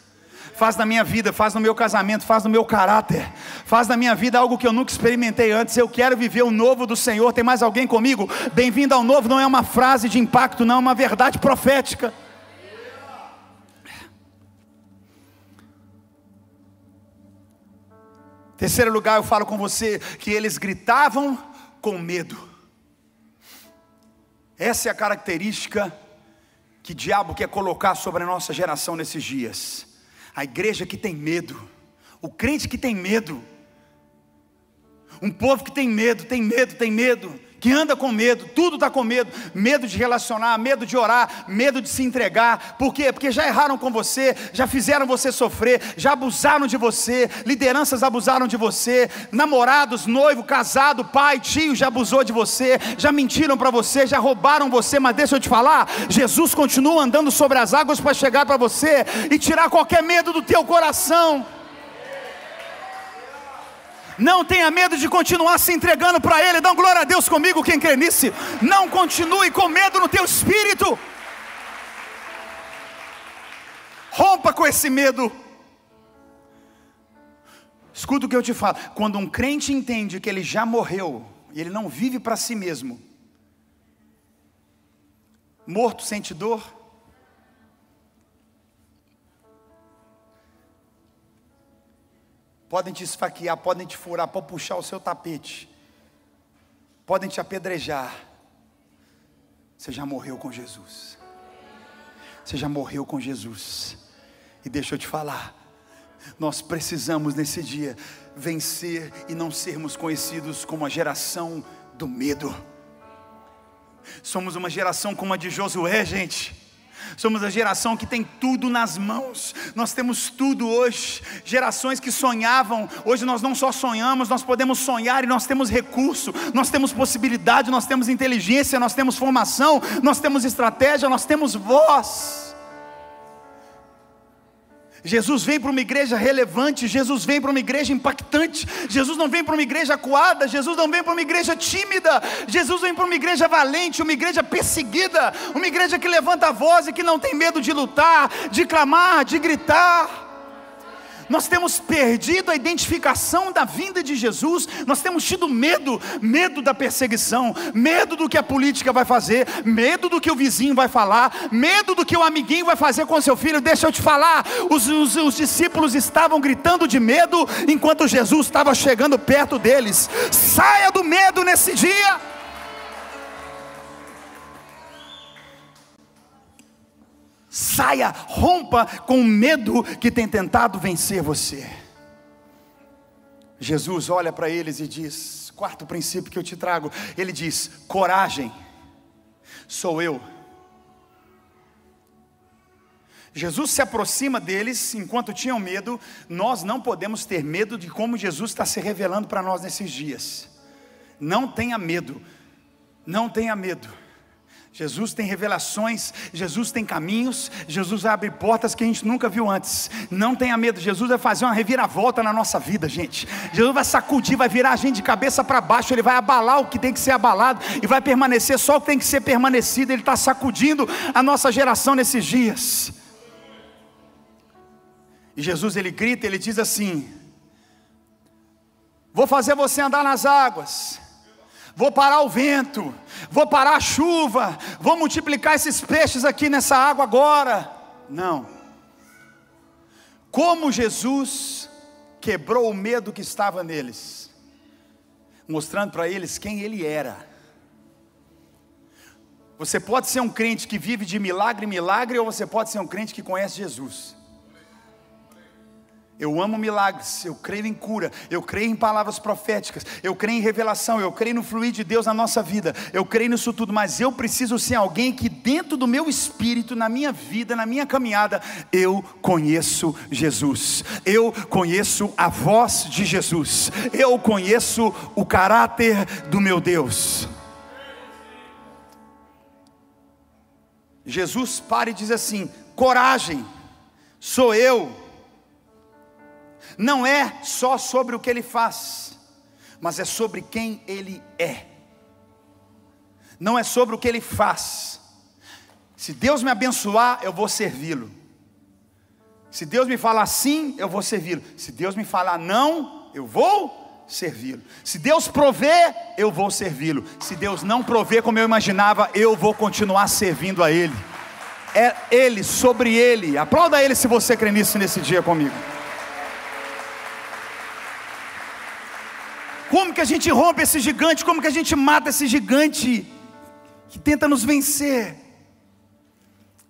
faz 0.57 0.75
na 0.75 0.87
minha 0.87 1.03
vida, 1.03 1.31
faz 1.31 1.53
no 1.53 1.61
meu 1.61 1.75
casamento, 1.75 2.25
faz 2.25 2.43
no 2.43 2.49
meu 2.49 2.65
caráter, 2.65 3.31
faz 3.63 3.87
na 3.87 3.95
minha 3.95 4.15
vida 4.15 4.39
algo 4.39 4.57
que 4.57 4.65
eu 4.65 4.73
nunca 4.73 4.91
experimentei 4.91 5.51
antes. 5.51 5.77
Eu 5.77 5.87
quero 5.87 6.17
viver 6.17 6.41
o 6.41 6.49
novo 6.49 6.87
do 6.87 6.95
Senhor. 6.95 7.31
Tem 7.31 7.43
mais 7.43 7.61
alguém 7.61 7.85
comigo? 7.85 8.27
Bem-vindo 8.53 8.95
ao 8.95 9.03
novo 9.03 9.29
não 9.29 9.39
é 9.39 9.45
uma 9.45 9.61
frase 9.63 10.09
de 10.09 10.17
impacto, 10.17 10.65
não, 10.65 10.75
é 10.75 10.79
uma 10.79 10.95
verdade 10.95 11.37
profética. 11.37 12.11
Terceiro 18.57 18.91
lugar, 18.91 19.17
eu 19.17 19.23
falo 19.23 19.45
com 19.45 19.55
você 19.59 19.99
que 20.17 20.31
eles 20.31 20.57
gritavam 20.57 21.37
com 21.79 21.99
medo. 21.99 22.35
Essa 24.57 24.89
é 24.89 24.91
a 24.91 24.95
característica 24.95 25.95
que 26.81 26.93
o 26.93 26.95
diabo 26.95 27.35
quer 27.35 27.47
colocar 27.47 27.93
sobre 27.93 28.23
a 28.23 28.25
nossa 28.25 28.51
geração 28.51 28.95
nesses 28.95 29.23
dias. 29.23 29.96
A 30.37 30.43
igreja 30.43 30.85
que 30.85 30.95
tem 30.95 31.15
medo, 31.15 31.59
o 32.21 32.29
crente 32.29 32.69
que 32.69 32.77
tem 32.77 32.93
medo, 32.93 33.41
um 35.19 35.31
povo 35.31 35.63
que 35.63 35.71
tem 35.71 35.89
medo, 35.89 36.25
tem 36.25 36.43
medo, 36.43 36.75
tem 36.75 36.91
medo, 36.91 37.39
que 37.59 37.71
anda 37.71 37.95
com 37.95 38.11
medo, 38.11 38.45
tudo 38.55 38.75
está 38.75 38.89
com 38.89 39.03
medo, 39.03 39.31
medo 39.53 39.87
de 39.87 39.97
relacionar, 39.97 40.57
medo 40.57 40.85
de 40.85 40.95
orar, 40.95 41.45
medo 41.47 41.81
de 41.81 41.89
se 41.89 42.03
entregar, 42.03 42.75
por 42.77 42.93
quê? 42.93 43.11
Porque 43.11 43.31
já 43.31 43.47
erraram 43.47 43.77
com 43.77 43.91
você, 43.91 44.35
já 44.53 44.67
fizeram 44.67 45.05
você 45.05 45.31
sofrer, 45.31 45.81
já 45.97 46.13
abusaram 46.13 46.67
de 46.67 46.77
você, 46.77 47.29
lideranças 47.45 48.03
abusaram 48.03 48.47
de 48.47 48.57
você, 48.57 49.09
namorados, 49.31 50.05
noivo, 50.05 50.43
casado, 50.43 51.05
pai, 51.05 51.39
tio 51.39 51.75
já 51.75 51.87
abusou 51.87 52.23
de 52.23 52.31
você, 52.31 52.79
já 52.97 53.11
mentiram 53.11 53.57
para 53.57 53.71
você, 53.71 54.05
já 54.05 54.19
roubaram 54.19 54.69
você, 54.69 54.99
mas 54.99 55.15
deixa 55.15 55.35
eu 55.35 55.39
te 55.39 55.49
falar, 55.49 55.89
Jesus 56.09 56.53
continua 56.53 57.03
andando 57.03 57.31
sobre 57.31 57.57
as 57.57 57.73
águas 57.73 57.99
para 57.99 58.13
chegar 58.13 58.45
para 58.45 58.57
você 58.57 59.05
e 59.31 59.39
tirar 59.39 59.69
qualquer 59.69 60.03
medo 60.03 60.31
do 60.31 60.41
teu 60.41 60.63
coração. 60.63 61.56
Não 64.17 64.43
tenha 64.43 64.71
medo 64.71 64.97
de 64.97 65.07
continuar 65.07 65.57
se 65.59 65.71
entregando 65.73 66.19
para 66.19 66.41
Ele. 66.43 66.59
Dá 66.59 66.73
glória 66.73 67.01
a 67.01 67.05
Deus 67.05 67.29
comigo, 67.29 67.63
quem 67.63 67.79
crê 67.79 67.95
nisso. 67.95 68.27
Não 68.61 68.89
continue 68.89 69.51
com 69.51 69.67
medo 69.67 69.99
no 69.99 70.09
teu 70.09 70.25
espírito. 70.25 70.97
Rompa 74.11 74.51
com 74.51 74.65
esse 74.65 74.89
medo. 74.89 75.31
Escuta 77.93 78.25
o 78.25 78.29
que 78.29 78.35
eu 78.35 78.43
te 78.43 78.53
falo. 78.53 78.77
Quando 78.95 79.17
um 79.17 79.27
crente 79.27 79.71
entende 79.71 80.19
que 80.19 80.29
ele 80.29 80.43
já 80.43 80.65
morreu 80.65 81.25
e 81.53 81.61
ele 81.61 81.69
não 81.69 81.87
vive 81.87 82.19
para 82.19 82.35
si 82.35 82.55
mesmo, 82.55 83.01
morto 85.65 86.03
sente 86.03 86.33
dor, 86.33 86.76
podem 92.69 92.93
te 92.93 93.03
esfaquear, 93.03 93.57
podem 93.57 93.87
te 93.87 93.95
furar, 93.95 94.27
podem 94.27 94.49
puxar 94.49 94.75
o 94.75 94.83
seu 94.83 94.99
tapete, 94.99 95.69
podem 97.05 97.29
te 97.29 97.39
apedrejar. 97.39 98.13
Você 99.77 99.91
já 99.91 100.05
morreu 100.05 100.37
com 100.37 100.51
Jesus. 100.51 101.17
Você 102.43 102.57
já 102.57 102.67
morreu 102.67 103.05
com 103.05 103.19
Jesus. 103.19 103.97
E 104.65 104.69
deixa 104.69 104.95
eu 104.95 104.99
te 104.99 105.07
falar, 105.07 105.55
nós 106.39 106.61
precisamos 106.61 107.35
nesse 107.35 107.63
dia 107.63 107.95
vencer 108.35 109.13
e 109.29 109.35
não 109.35 109.49
sermos 109.49 109.95
conhecidos 109.95 110.65
como 110.65 110.85
a 110.85 110.89
geração 110.89 111.63
do 111.93 112.07
medo. 112.07 112.53
Somos 114.23 114.55
uma 114.55 114.69
geração 114.69 115.15
como 115.15 115.33
a 115.33 115.37
de 115.37 115.49
Josué, 115.49 116.03
gente 116.05 116.66
Somos 117.15 117.43
a 117.43 117.49
geração 117.49 117.97
que 117.97 118.05
tem 118.05 118.23
tudo 118.39 118.69
nas 118.69 118.97
mãos. 118.97 119.53
Nós 119.75 119.93
temos 119.93 120.29
tudo 120.29 120.67
hoje. 120.67 121.21
Gerações 121.45 121.99
que 121.99 122.11
sonhavam, 122.11 122.89
hoje 123.05 123.25
nós 123.25 123.41
não 123.41 123.55
só 123.55 123.71
sonhamos, 123.71 124.29
nós 124.29 124.43
podemos 124.43 124.79
sonhar 124.79 125.23
e 125.23 125.27
nós 125.27 125.45
temos 125.45 125.69
recurso, 125.69 126.33
nós 126.53 126.69
temos 126.69 126.93
possibilidade, 126.93 127.71
nós 127.71 127.85
temos 127.85 128.09
inteligência, 128.09 128.79
nós 128.79 128.93
temos 128.93 129.17
formação, 129.17 129.81
nós 130.01 130.19
temos 130.19 130.45
estratégia, 130.45 131.09
nós 131.09 131.25
temos 131.25 131.55
voz. 131.55 132.46
Jesus 135.03 135.43
vem 135.43 135.59
para 135.59 135.71
uma 135.71 135.81
igreja 135.81 136.17
relevante, 136.17 136.87
Jesus 136.87 137.23
vem 137.23 137.39
para 137.39 137.51
uma 137.51 137.59
igreja 137.59 137.93
impactante, 137.93 138.67
Jesus 138.89 139.17
não 139.17 139.27
vem 139.27 139.43
para 139.43 139.53
uma 139.53 139.61
igreja 139.61 139.93
acuada, 139.93 140.47
Jesus 140.47 140.75
não 140.75 140.89
vem 140.89 141.03
para 141.03 141.13
uma 141.13 141.21
igreja 141.21 141.55
tímida, 141.55 142.21
Jesus 142.47 142.81
vem 142.81 142.93
para 142.93 143.05
uma 143.05 143.15
igreja 143.15 143.47
valente, 143.47 144.01
uma 144.01 144.13
igreja 144.13 144.43
perseguida, 144.43 145.33
uma 145.53 145.67
igreja 145.67 145.97
que 145.99 146.07
levanta 146.07 146.47
a 146.47 146.51
voz 146.51 146.87
e 146.87 146.93
que 146.93 147.03
não 147.03 147.19
tem 147.19 147.33
medo 147.33 147.61
de 147.61 147.71
lutar, 147.71 148.29
de 148.51 148.65
clamar, 148.65 149.23
de 149.23 149.39
gritar. 149.39 150.26
Nós 151.29 151.47
temos 151.47 151.79
perdido 151.79 152.51
a 152.51 152.55
identificação 152.55 153.51
da 153.51 153.65
vinda 153.65 154.01
de 154.01 154.15
Jesus, 154.15 154.67
nós 154.85 155.01
temos 155.01 155.23
tido 155.23 155.47
medo, 155.47 156.01
medo 156.21 156.61
da 156.61 156.73
perseguição, 156.73 157.55
medo 157.73 158.15
do 158.15 158.29
que 158.29 158.37
a 158.37 158.43
política 158.43 158.93
vai 158.93 159.05
fazer, 159.05 159.47
medo 159.65 160.09
do 160.09 160.21
que 160.21 160.31
o 160.31 160.35
vizinho 160.35 160.75
vai 160.75 160.87
falar, 160.87 161.47
medo 161.51 161.95
do 161.95 162.05
que 162.05 162.15
o 162.15 162.23
amiguinho 162.23 162.65
vai 162.65 162.75
fazer 162.75 163.05
com 163.05 163.19
seu 163.21 163.35
filho. 163.35 163.61
Deixa 163.61 163.87
eu 163.87 163.91
te 163.91 164.01
falar, 164.01 164.45
os, 164.69 164.87
os, 164.87 165.15
os 165.15 165.35
discípulos 165.35 165.95
estavam 165.95 166.39
gritando 166.39 166.87
de 166.87 166.99
medo 166.99 167.47
enquanto 167.67 168.07
Jesus 168.07 168.47
estava 168.47 168.73
chegando 168.73 169.19
perto 169.19 169.59
deles. 169.59 170.09
Saia 170.31 170.91
do 170.91 171.03
medo 171.03 171.43
nesse 171.43 171.73
dia. 171.73 172.36
Saia, 177.59 178.11
rompa 178.11 178.85
com 178.85 179.19
o 179.19 179.23
medo 179.23 179.83
que 179.83 180.11
tem 180.11 180.27
tentado 180.27 180.77
vencer 180.77 181.23
você. 181.23 181.67
Jesus 183.59 184.11
olha 184.11 184.31
para 184.31 184.47
eles 184.47 184.79
e 184.79 184.87
diz: 184.87 185.51
quarto 185.55 185.83
princípio 185.83 186.31
que 186.31 186.37
eu 186.37 186.43
te 186.43 186.55
trago, 186.55 186.91
ele 187.17 187.31
diz: 187.31 187.71
coragem, 187.87 188.53
sou 189.67 189.99
eu. 189.99 190.21
Jesus 193.33 193.71
se 193.71 193.81
aproxima 193.81 194.39
deles 194.39 194.93
enquanto 194.93 195.33
tinham 195.33 195.59
medo, 195.59 195.99
nós 196.29 196.61
não 196.61 196.79
podemos 196.79 197.25
ter 197.25 197.43
medo 197.43 197.75
de 197.75 197.89
como 197.89 198.15
Jesus 198.17 198.51
está 198.51 198.65
se 198.65 198.79
revelando 198.79 199.27
para 199.27 199.41
nós 199.41 199.63
nesses 199.63 199.89
dias. 199.89 200.47
Não 201.19 201.47
tenha 201.47 201.79
medo, 201.79 202.21
não 203.03 203.27
tenha 203.27 203.55
medo. 203.55 203.89
Jesus 204.77 205.11
tem 205.11 205.25
revelações, 205.25 206.13
Jesus 206.31 206.71
tem 206.71 206.85
caminhos, 206.85 207.49
Jesus 207.67 208.05
abre 208.05 208.29
portas 208.29 208.75
que 208.75 208.83
a 208.83 208.87
gente 208.87 209.07
nunca 209.07 209.27
viu 209.27 209.49
antes. 209.49 209.89
Não 210.11 210.35
tenha 210.35 210.55
medo, 210.55 210.79
Jesus 210.79 211.09
vai 211.09 211.17
fazer 211.17 211.45
uma 211.45 211.53
reviravolta 211.53 212.21
na 212.21 212.31
nossa 212.31 212.59
vida, 212.59 212.87
gente. 212.87 213.27
Jesus 213.51 213.73
vai 213.73 213.83
sacudir, 213.83 214.37
vai 214.37 214.47
virar 214.47 214.73
a 214.73 214.75
gente 214.75 214.97
de 214.97 215.01
cabeça 215.01 215.43
para 215.43 215.59
baixo, 215.59 215.95
ele 215.95 216.03
vai 216.03 216.15
abalar 216.15 216.59
o 216.59 216.67
que 216.67 216.77
tem 216.77 216.93
que 216.93 216.99
ser 216.99 217.09
abalado 217.09 217.59
e 217.81 217.87
vai 217.87 217.99
permanecer 217.99 218.59
só 218.59 218.77
o 218.77 218.79
que 218.79 218.85
tem 218.85 218.99
que 218.99 219.05
ser 219.05 219.21
permanecido. 219.21 219.91
Ele 219.91 220.03
está 220.03 220.15
sacudindo 220.15 220.87
a 221.11 221.23
nossa 221.23 221.51
geração 221.51 221.95
nesses 221.95 222.23
dias. 222.23 222.93
E 225.35 225.41
Jesus 225.41 225.75
ele 225.75 225.89
grita, 225.89 226.27
ele 226.27 226.37
diz 226.37 226.59
assim: 226.59 227.11
vou 229.11 229.25
fazer 229.25 229.55
você 229.55 229.81
andar 229.81 230.03
nas 230.03 230.23
águas, 230.23 230.99
vou 231.77 231.91
parar 231.91 232.21
o 232.21 232.29
vento, 232.29 232.91
vou 233.29 233.45
parar 233.45 233.75
a 233.75 233.79
chuva, 233.79 234.57
vou 234.79 234.97
multiplicar 234.97 235.53
esses 235.53 235.79
peixes 235.79 236.25
aqui 236.25 236.49
nessa 236.49 236.75
água 236.75 237.03
agora. 237.03 237.71
Não. 238.09 238.47
Como 240.31 240.71
Jesus 240.71 241.69
quebrou 242.19 242.71
o 242.71 242.73
medo 242.73 243.13
que 243.13 243.21
estava 243.21 243.63
neles, 243.63 244.31
mostrando 245.47 245.91
para 245.91 246.09
eles 246.09 246.39
quem 246.39 246.61
ele 246.61 246.83
era. 246.83 247.15
Você 249.59 249.79
pode 249.79 250.07
ser 250.07 250.19
um 250.19 250.29
crente 250.29 250.67
que 250.67 250.79
vive 250.79 251.05
de 251.05 251.19
milagre 251.19 251.67
em 251.67 251.69
milagre, 251.69 252.17
ou 252.17 252.25
você 252.25 252.47
pode 252.47 252.71
ser 252.71 252.79
um 252.79 252.87
crente 252.87 253.13
que 253.13 253.21
conhece 253.21 253.57
Jesus. 253.57 254.16
Eu 256.19 256.41
amo 256.41 256.57
milagres, 256.57 257.23
eu 257.25 257.35
creio 257.35 257.67
em 257.67 257.73
cura, 257.75 258.11
eu 258.31 258.41
creio 258.41 258.71
em 258.71 258.75
palavras 258.75 259.19
proféticas, 259.19 259.85
eu 260.01 260.15
creio 260.15 260.39
em 260.39 260.41
revelação, 260.41 260.99
eu 260.99 261.11
creio 261.11 261.35
no 261.35 261.43
fluir 261.43 261.71
de 261.71 261.83
Deus 261.83 262.07
na 262.07 262.13
nossa 262.13 262.41
vida, 262.41 262.73
eu 262.91 263.05
creio 263.05 263.29
nisso 263.29 263.53
tudo, 263.53 263.71
mas 263.71 263.99
eu 263.99 264.11
preciso 264.11 264.57
ser 264.57 264.73
alguém 264.73 265.13
que, 265.13 265.29
dentro 265.29 265.77
do 265.77 265.85
meu 265.85 266.09
espírito, 266.09 266.75
na 266.75 266.89
minha 266.89 267.11
vida, 267.11 267.55
na 267.55 267.67
minha 267.67 267.85
caminhada, 267.85 268.41
eu 268.71 269.05
conheço 269.21 269.95
Jesus, 270.09 270.83
eu 271.05 271.31
conheço 271.31 272.11
a 272.17 272.29
voz 272.29 272.87
de 272.89 273.05
Jesus, 273.05 273.71
eu 273.93 274.17
conheço 274.17 274.91
o 275.13 275.23
caráter 275.23 276.03
do 276.31 276.41
meu 276.41 276.59
Deus. 276.59 277.29
Jesus 281.05 281.59
para 281.59 281.91
e 281.91 281.93
diz 281.93 282.09
assim: 282.09 282.49
coragem, 282.75 283.45
sou 284.19 284.55
eu. 284.55 285.06
Não 286.77 287.05
é 287.05 287.39
só 287.43 287.77
sobre 287.77 288.15
o 288.15 288.19
que 288.19 288.29
ele 288.29 288.43
faz, 288.43 289.17
mas 289.81 289.99
é 289.99 290.05
sobre 290.05 290.41
quem 290.41 290.81
ele 290.87 291.21
é. 291.39 291.65
Não 293.39 293.57
é 293.57 293.63
sobre 293.63 293.95
o 293.95 293.97
que 293.97 294.07
ele 294.07 294.21
faz. 294.21 294.99
Se 295.95 296.13
Deus 296.13 296.43
me 296.43 296.51
abençoar, 296.51 297.19
eu 297.23 297.33
vou 297.33 297.47
servi-lo. 297.47 298.11
Se 299.49 299.65
Deus 299.65 299.87
me 299.87 299.97
falar 299.97 300.25
sim, 300.27 300.75
eu 300.77 300.87
vou 300.87 301.01
servi-lo. 301.01 301.41
Se 301.55 301.71
Deus 301.71 301.95
me 301.95 302.05
falar 302.05 302.37
não, 302.37 303.09
eu 303.13 303.25
vou 303.25 304.05
servi-lo. 304.07 304.61
Se 304.83 304.99
Deus 304.99 305.27
prover, 305.27 305.95
eu 306.17 306.31
vou 306.31 306.51
servi-lo. 306.51 307.03
Se 307.19 307.35
Deus 307.35 307.63
não 307.63 307.83
prover 307.83 308.21
como 308.21 308.37
eu 308.37 308.45
imaginava, 308.45 309.09
eu 309.15 309.35
vou 309.35 309.53
continuar 309.53 310.07
servindo 310.07 310.63
a 310.63 310.71
Ele. 310.71 310.95
É 311.73 311.95
Ele, 312.11 312.43
sobre 312.43 312.95
Ele. 312.95 313.37
Aplauda 313.37 313.83
Ele 313.83 313.95
se 313.95 314.07
você 314.07 314.37
crê 314.37 314.51
nisso 314.51 314.77
nesse 314.77 315.01
dia 315.01 315.23
comigo. 315.23 315.55
Que 319.97 320.01
a 320.01 320.05
gente 320.05 320.29
rompe 320.29 320.61
esse 320.61 320.79
gigante? 320.79 321.25
Como 321.25 321.41
que 321.41 321.47
a 321.47 321.51
gente 321.51 321.75
mata 321.75 322.09
esse 322.11 322.27
gigante 322.27 323.11
que 323.89 323.97
tenta 323.97 324.27
nos 324.27 324.43
vencer? 324.43 325.15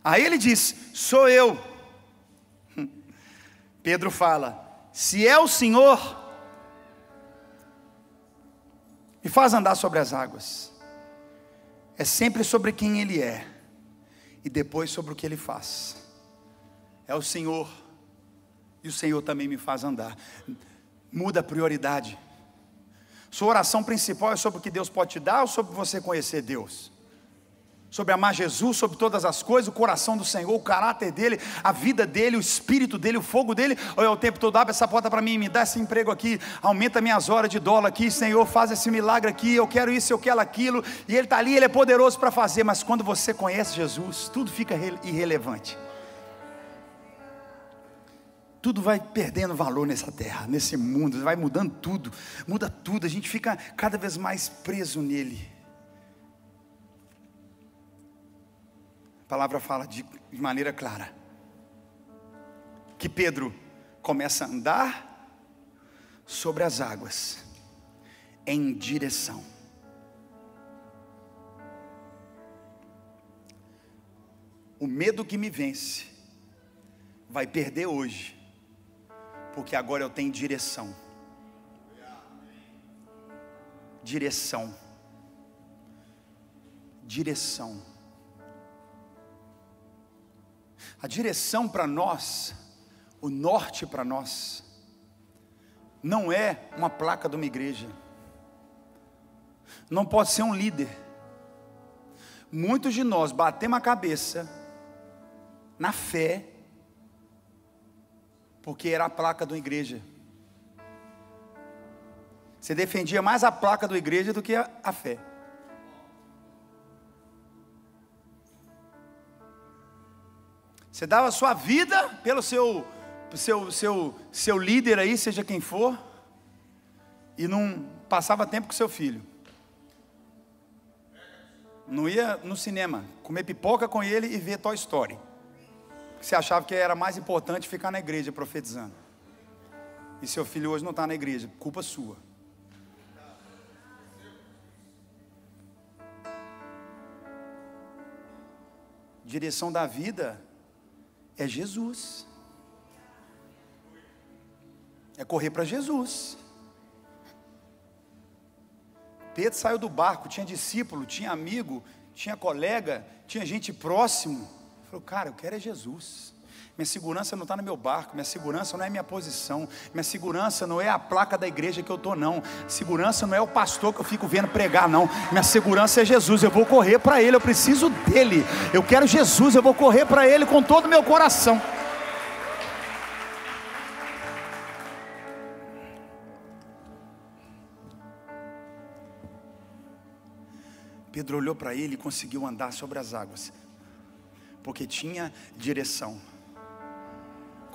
Aí 0.01 0.25
ele 0.25 0.37
diz: 0.37 0.73
Sou 0.93 1.27
eu. 1.27 1.59
Pedro 3.83 4.09
fala: 4.09 4.89
Se 4.93 5.27
é 5.27 5.37
o 5.37 5.45
Senhor, 5.45 5.99
me 9.21 9.29
faz 9.29 9.53
andar 9.53 9.75
sobre 9.75 9.99
as 9.99 10.13
águas. 10.13 10.71
É 11.97 12.05
sempre 12.05 12.45
sobre 12.45 12.71
quem 12.71 13.01
Ele 13.01 13.21
é, 13.21 13.45
e 14.45 14.49
depois 14.49 14.89
sobre 14.89 15.11
o 15.11 15.15
que 15.15 15.25
Ele 15.25 15.35
faz. 15.35 15.97
É 17.05 17.13
o 17.13 17.21
Senhor, 17.21 17.67
e 18.81 18.87
o 18.87 18.93
Senhor 18.93 19.21
também 19.21 19.49
me 19.49 19.57
faz 19.57 19.83
andar. 19.83 20.15
Muda 21.11 21.41
a 21.41 21.43
prioridade. 21.43 22.17
Sua 23.29 23.49
oração 23.49 23.83
principal 23.83 24.31
é 24.31 24.35
sobre 24.35 24.59
o 24.59 24.61
que 24.61 24.71
Deus 24.71 24.89
pode 24.89 25.11
te 25.11 25.19
dar 25.19 25.41
ou 25.41 25.47
sobre 25.47 25.75
você 25.75 25.99
conhecer 25.99 26.41
Deus? 26.41 26.91
Sobre 27.89 28.13
amar 28.13 28.33
Jesus 28.33 28.75
sobre 28.77 28.97
todas 28.97 29.23
as 29.23 29.41
coisas, 29.41 29.69
o 29.69 29.71
coração 29.71 30.17
do 30.17 30.25
Senhor, 30.25 30.53
o 30.53 30.59
caráter 30.59 31.11
dele, 31.11 31.39
a 31.63 31.71
vida 31.71 32.05
dele, 32.05 32.35
o 32.35 32.39
espírito 32.39 32.97
dele, 32.97 33.17
o 33.17 33.21
fogo 33.21 33.55
dele, 33.55 33.77
ou 33.95 34.03
é 34.03 34.09
o 34.09 34.17
tempo 34.17 34.39
todo, 34.39 34.57
abre 34.57 34.71
essa 34.71 34.87
porta 34.87 35.09
para 35.09 35.21
mim, 35.21 35.37
me 35.37 35.47
dá 35.47 35.63
esse 35.63 35.79
emprego 35.79 36.11
aqui, 36.11 36.39
aumenta 36.61 36.99
minhas 36.99 37.29
horas 37.29 37.49
de 37.49 37.59
dólar 37.59 37.87
aqui, 37.87 38.11
Senhor, 38.11 38.45
faz 38.45 38.71
esse 38.71 38.91
milagre 38.91 39.29
aqui, 39.29 39.55
eu 39.55 39.67
quero 39.67 39.91
isso, 39.91 40.11
eu 40.11 40.19
quero 40.19 40.39
aquilo, 40.39 40.83
e 41.07 41.15
ele 41.15 41.23
está 41.23 41.37
ali, 41.37 41.55
ele 41.55 41.65
é 41.65 41.69
poderoso 41.69 42.19
para 42.19 42.29
fazer, 42.29 42.63
mas 42.63 42.83
quando 42.83 43.05
você 43.05 43.33
conhece 43.33 43.73
Jesus, 43.75 44.29
tudo 44.33 44.51
fica 44.51 44.75
irrelevante 45.03 45.77
tudo 48.67 48.81
vai 48.81 48.99
perdendo 48.99 49.55
valor 49.55 49.87
nessa 49.87 50.11
terra, 50.11 50.45
nesse 50.45 50.75
mundo, 50.75 51.23
vai 51.23 51.37
mudando 51.37 51.73
tudo, 51.75 52.11
muda 52.45 52.69
tudo, 52.69 53.05
a 53.05 53.09
gente 53.09 53.29
fica 53.29 53.55
cada 53.55 53.97
vez 53.97 54.17
mais 54.17 54.49
preso 54.49 55.01
nele. 55.01 55.49
A 59.21 59.29
palavra 59.29 59.61
fala 59.61 59.87
de, 59.87 60.03
de 60.03 60.41
maneira 60.41 60.73
clara 60.73 61.13
que 62.97 63.07
Pedro 63.07 63.55
começa 64.01 64.43
a 64.43 64.49
andar 64.49 65.31
sobre 66.25 66.65
as 66.65 66.81
águas 66.81 67.45
em 68.45 68.73
direção. 68.73 69.41
O 74.77 74.85
medo 74.85 75.23
que 75.23 75.37
me 75.37 75.49
vence 75.49 76.07
vai 77.29 77.47
perder 77.47 77.85
hoje 77.85 78.35
porque 79.57 79.75
agora 79.75 80.03
eu 80.03 80.09
tenho 80.11 80.31
direção. 80.31 80.95
Direção. 84.03 84.71
Direção. 87.03 87.81
A 91.01 91.07
direção 91.07 91.67
para 91.67 91.87
nós, 91.87 92.53
o 93.19 93.31
norte 93.31 93.87
para 93.87 94.05
nós, 94.05 94.63
não 96.03 96.31
é 96.31 96.69
uma 96.77 96.91
placa 96.91 97.27
de 97.27 97.35
uma 97.35 97.45
igreja, 97.45 97.89
não 99.89 100.05
pode 100.05 100.29
ser 100.29 100.43
um 100.43 100.53
líder. 100.53 100.89
Muitos 102.51 102.93
de 102.93 103.03
nós 103.03 103.31
batemos 103.31 103.79
a 103.79 103.81
cabeça 103.81 104.47
na 105.79 105.91
fé, 105.91 106.45
porque 108.67 108.89
era 108.89 109.05
a 109.05 109.09
placa 109.09 109.45
uma 109.45 109.57
igreja. 109.57 110.01
Você 112.59 112.75
defendia 112.75 113.21
mais 113.21 113.41
a 113.45 113.49
placa 113.49 113.87
da 113.87 113.97
igreja 113.97 114.33
do 114.33 114.41
que 114.41 114.57
a, 114.57 114.69
a 114.83 114.91
fé. 114.91 115.17
Você 120.91 121.07
dava 121.07 121.29
a 121.29 121.31
sua 121.31 121.53
vida 121.53 122.09
pelo 122.21 122.41
seu, 122.41 122.85
seu, 123.33 123.71
seu, 123.71 124.19
seu 124.33 124.57
líder 124.57 124.99
aí, 124.99 125.17
seja 125.17 125.45
quem 125.45 125.61
for, 125.61 125.97
e 127.37 127.47
não 127.47 127.87
passava 128.09 128.45
tempo 128.45 128.67
com 128.67 128.73
seu 128.73 128.89
filho. 128.89 129.23
Não 131.87 132.09
ia 132.09 132.35
no 132.43 132.57
cinema, 132.57 133.05
comer 133.23 133.45
pipoca 133.45 133.87
com 133.87 134.03
ele 134.03 134.27
e 134.27 134.37
ver 134.37 134.57
Toy 134.57 134.75
Story. 134.75 135.17
Você 136.21 136.35
achava 136.35 136.65
que 136.65 136.75
era 136.75 136.95
mais 136.95 137.17
importante 137.17 137.67
ficar 137.67 137.91
na 137.91 137.99
igreja 137.99 138.31
profetizando. 138.31 138.93
E 140.21 140.27
seu 140.27 140.43
filho 140.43 140.71
hoje 140.71 140.83
não 140.83 140.91
está 140.91 141.05
na 141.05 141.13
igreja, 141.13 141.49
culpa 141.59 141.83
sua. 141.83 142.17
Direção 149.23 149.71
da 149.71 149.85
vida 149.85 150.41
é 151.37 151.47
Jesus. 151.47 152.25
É 155.17 155.25
correr 155.25 155.49
para 155.49 155.65
Jesus. 155.65 156.37
Pedro 159.35 159.53
saiu 159.53 159.77
do 159.77 159.87
barco, 159.87 160.27
tinha 160.27 160.45
discípulo, 160.45 161.05
tinha 161.05 161.31
amigo, 161.31 161.83
tinha 162.15 162.35
colega, 162.35 163.05
tinha 163.27 163.45
gente 163.45 163.71
próximo. 163.71 164.56
Falou, 164.97 165.01
cara, 165.05 165.29
eu 165.29 165.33
quero 165.33 165.55
é 165.55 165.59
Jesus. 165.59 166.33
Minha 166.75 166.85
segurança 166.85 167.35
não 167.35 167.43
está 167.43 167.55
no 167.55 167.61
meu 167.61 167.77
barco, 167.77 168.15
minha 168.15 168.23
segurança 168.23 168.77
não 168.77 168.85
é 168.85 168.89
minha 168.89 169.03
posição, 169.03 169.67
minha 169.93 170.03
segurança 170.03 170.65
não 170.65 170.81
é 170.81 170.89
a 170.89 170.97
placa 170.97 171.37
da 171.37 171.47
igreja 171.47 171.83
que 171.83 171.91
eu 171.91 171.97
estou, 171.97 172.15
não. 172.15 172.41
Segurança 172.67 173.27
não 173.27 173.35
é 173.35 173.41
o 173.41 173.47
pastor 173.47 173.93
que 173.93 173.99
eu 173.99 174.03
fico 174.03 174.27
vendo 174.27 174.47
pregar, 174.47 174.89
não. 174.89 175.07
Minha 175.31 175.43
segurança 175.43 176.01
é 176.01 176.05
Jesus, 176.05 176.41
eu 176.41 176.49
vou 176.49 176.65
correr 176.65 176.97
para 176.97 177.21
Ele, 177.21 177.35
eu 177.35 177.41
preciso 177.41 177.89
dele. 177.89 178.43
Eu 178.73 178.81
quero 178.81 179.05
Jesus, 179.05 179.53
eu 179.53 179.61
vou 179.61 179.73
correr 179.73 180.05
para 180.05 180.27
Ele 180.27 180.47
com 180.47 180.63
todo 180.63 180.85
o 180.85 180.89
meu 180.89 181.03
coração. 181.03 181.61
Pedro 191.11 191.37
olhou 191.37 191.55
para 191.55 191.73
ele 191.73 191.95
e 191.95 191.97
conseguiu 191.97 192.45
andar 192.45 192.71
sobre 192.71 192.99
as 192.99 193.15
águas 193.15 193.51
porque 194.67 194.85
tinha 194.85 195.31
direção. 195.57 196.19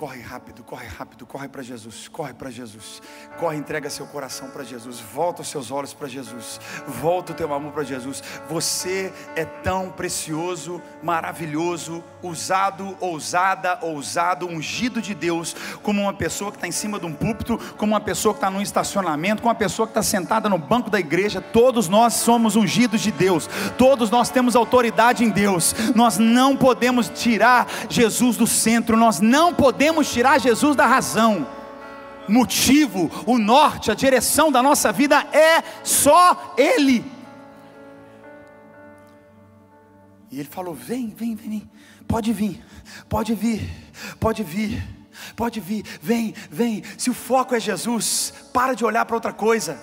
Corre 0.03 0.21
rápido, 0.21 0.65
corre 0.65 0.89
rápido, 0.89 1.25
corre 1.25 1.47
para 1.47 1.63
Jesus, 1.63 2.09
corre 2.09 2.35
para 2.35 2.51
Jesus, 2.51 3.01
corre, 3.39 3.57
entrega 3.57 3.89
seu 3.89 4.05
coração 4.05 4.51
para 4.51 4.65
Jesus, 4.65 4.99
volta 4.99 5.43
os 5.43 5.49
seus 5.49 5.71
olhos 5.71 5.95
para 5.95 6.09
Jesus, 6.09 6.61
volta 6.89 7.31
o 7.31 7.37
teu 7.37 7.55
amor 7.55 7.71
para 7.71 7.85
Jesus. 7.85 8.21
Você 8.49 9.13
é 9.37 9.45
tão 9.45 9.91
precioso, 9.91 10.83
maravilhoso, 11.05 12.03
usado, 12.21 12.97
ousada, 12.99 13.79
ousado, 13.81 14.49
ungido 14.49 15.01
de 15.01 15.15
Deus, 15.15 15.55
como 15.85 16.03
uma 16.03 16.13
pessoa 16.13 16.51
que 16.51 16.57
está 16.57 16.67
em 16.67 16.73
cima 16.73 16.99
de 16.99 17.07
um 17.07 17.15
púlpito, 17.15 17.57
como 17.77 17.93
uma 17.93 18.01
pessoa 18.01 18.35
que 18.35 18.39
está 18.39 18.51
num 18.51 18.61
estacionamento, 18.61 19.41
como 19.41 19.51
uma 19.51 19.59
pessoa 19.59 19.87
que 19.87 19.93
está 19.93 20.03
sentada 20.03 20.49
no 20.49 20.59
banco 20.59 20.91
da 20.91 20.99
igreja. 20.99 21.41
Todos 21.41 21.89
nós 21.89 22.15
somos 22.15 22.57
ungidos 22.57 23.03
de 23.03 23.13
Deus, 23.13 23.49
todos 23.79 24.11
nós 24.11 24.31
temos 24.31 24.57
autoridade 24.57 25.23
em 25.23 25.31
Deus. 25.31 25.73
Nós 25.95 26.19
não 26.19 26.57
podemos 26.57 27.09
tirar 27.09 27.69
Jesus 27.89 28.37
do 28.37 28.49
centro, 28.49 28.97
nós 28.97 29.21
não 29.21 29.55
podemos 29.55 29.92
podemos 29.93 30.11
tirar 30.11 30.41
Jesus 30.41 30.75
da 30.75 30.87
razão. 30.87 31.47
Motivo, 32.27 33.11
o 33.27 33.39
norte, 33.39 33.91
a 33.91 33.95
direção 33.95 34.51
da 34.51 34.63
nossa 34.63 34.93
vida 34.93 35.27
é 35.33 35.63
só 35.85 36.55
Ele. 36.57 37.05
E 40.31 40.41
ele 40.41 40.49
falou: 40.49 40.75
Vem, 40.75 41.09
vem, 41.15 41.35
vem, 41.35 41.71
pode 42.09 42.33
vir, 42.33 42.65
pode 43.09 43.35
vir, 43.35 43.71
pode 44.19 44.43
vir, 44.43 44.83
pode 45.37 45.61
vir, 45.61 45.85
vem, 46.01 46.35
vem. 46.51 46.83
Se 46.97 47.11
o 47.11 47.15
foco 47.15 47.55
é 47.55 47.61
Jesus, 47.61 48.33
para 48.53 48.75
de 48.75 48.85
olhar 48.85 49.05
para 49.05 49.17
outra 49.17 49.33
coisa. 49.33 49.79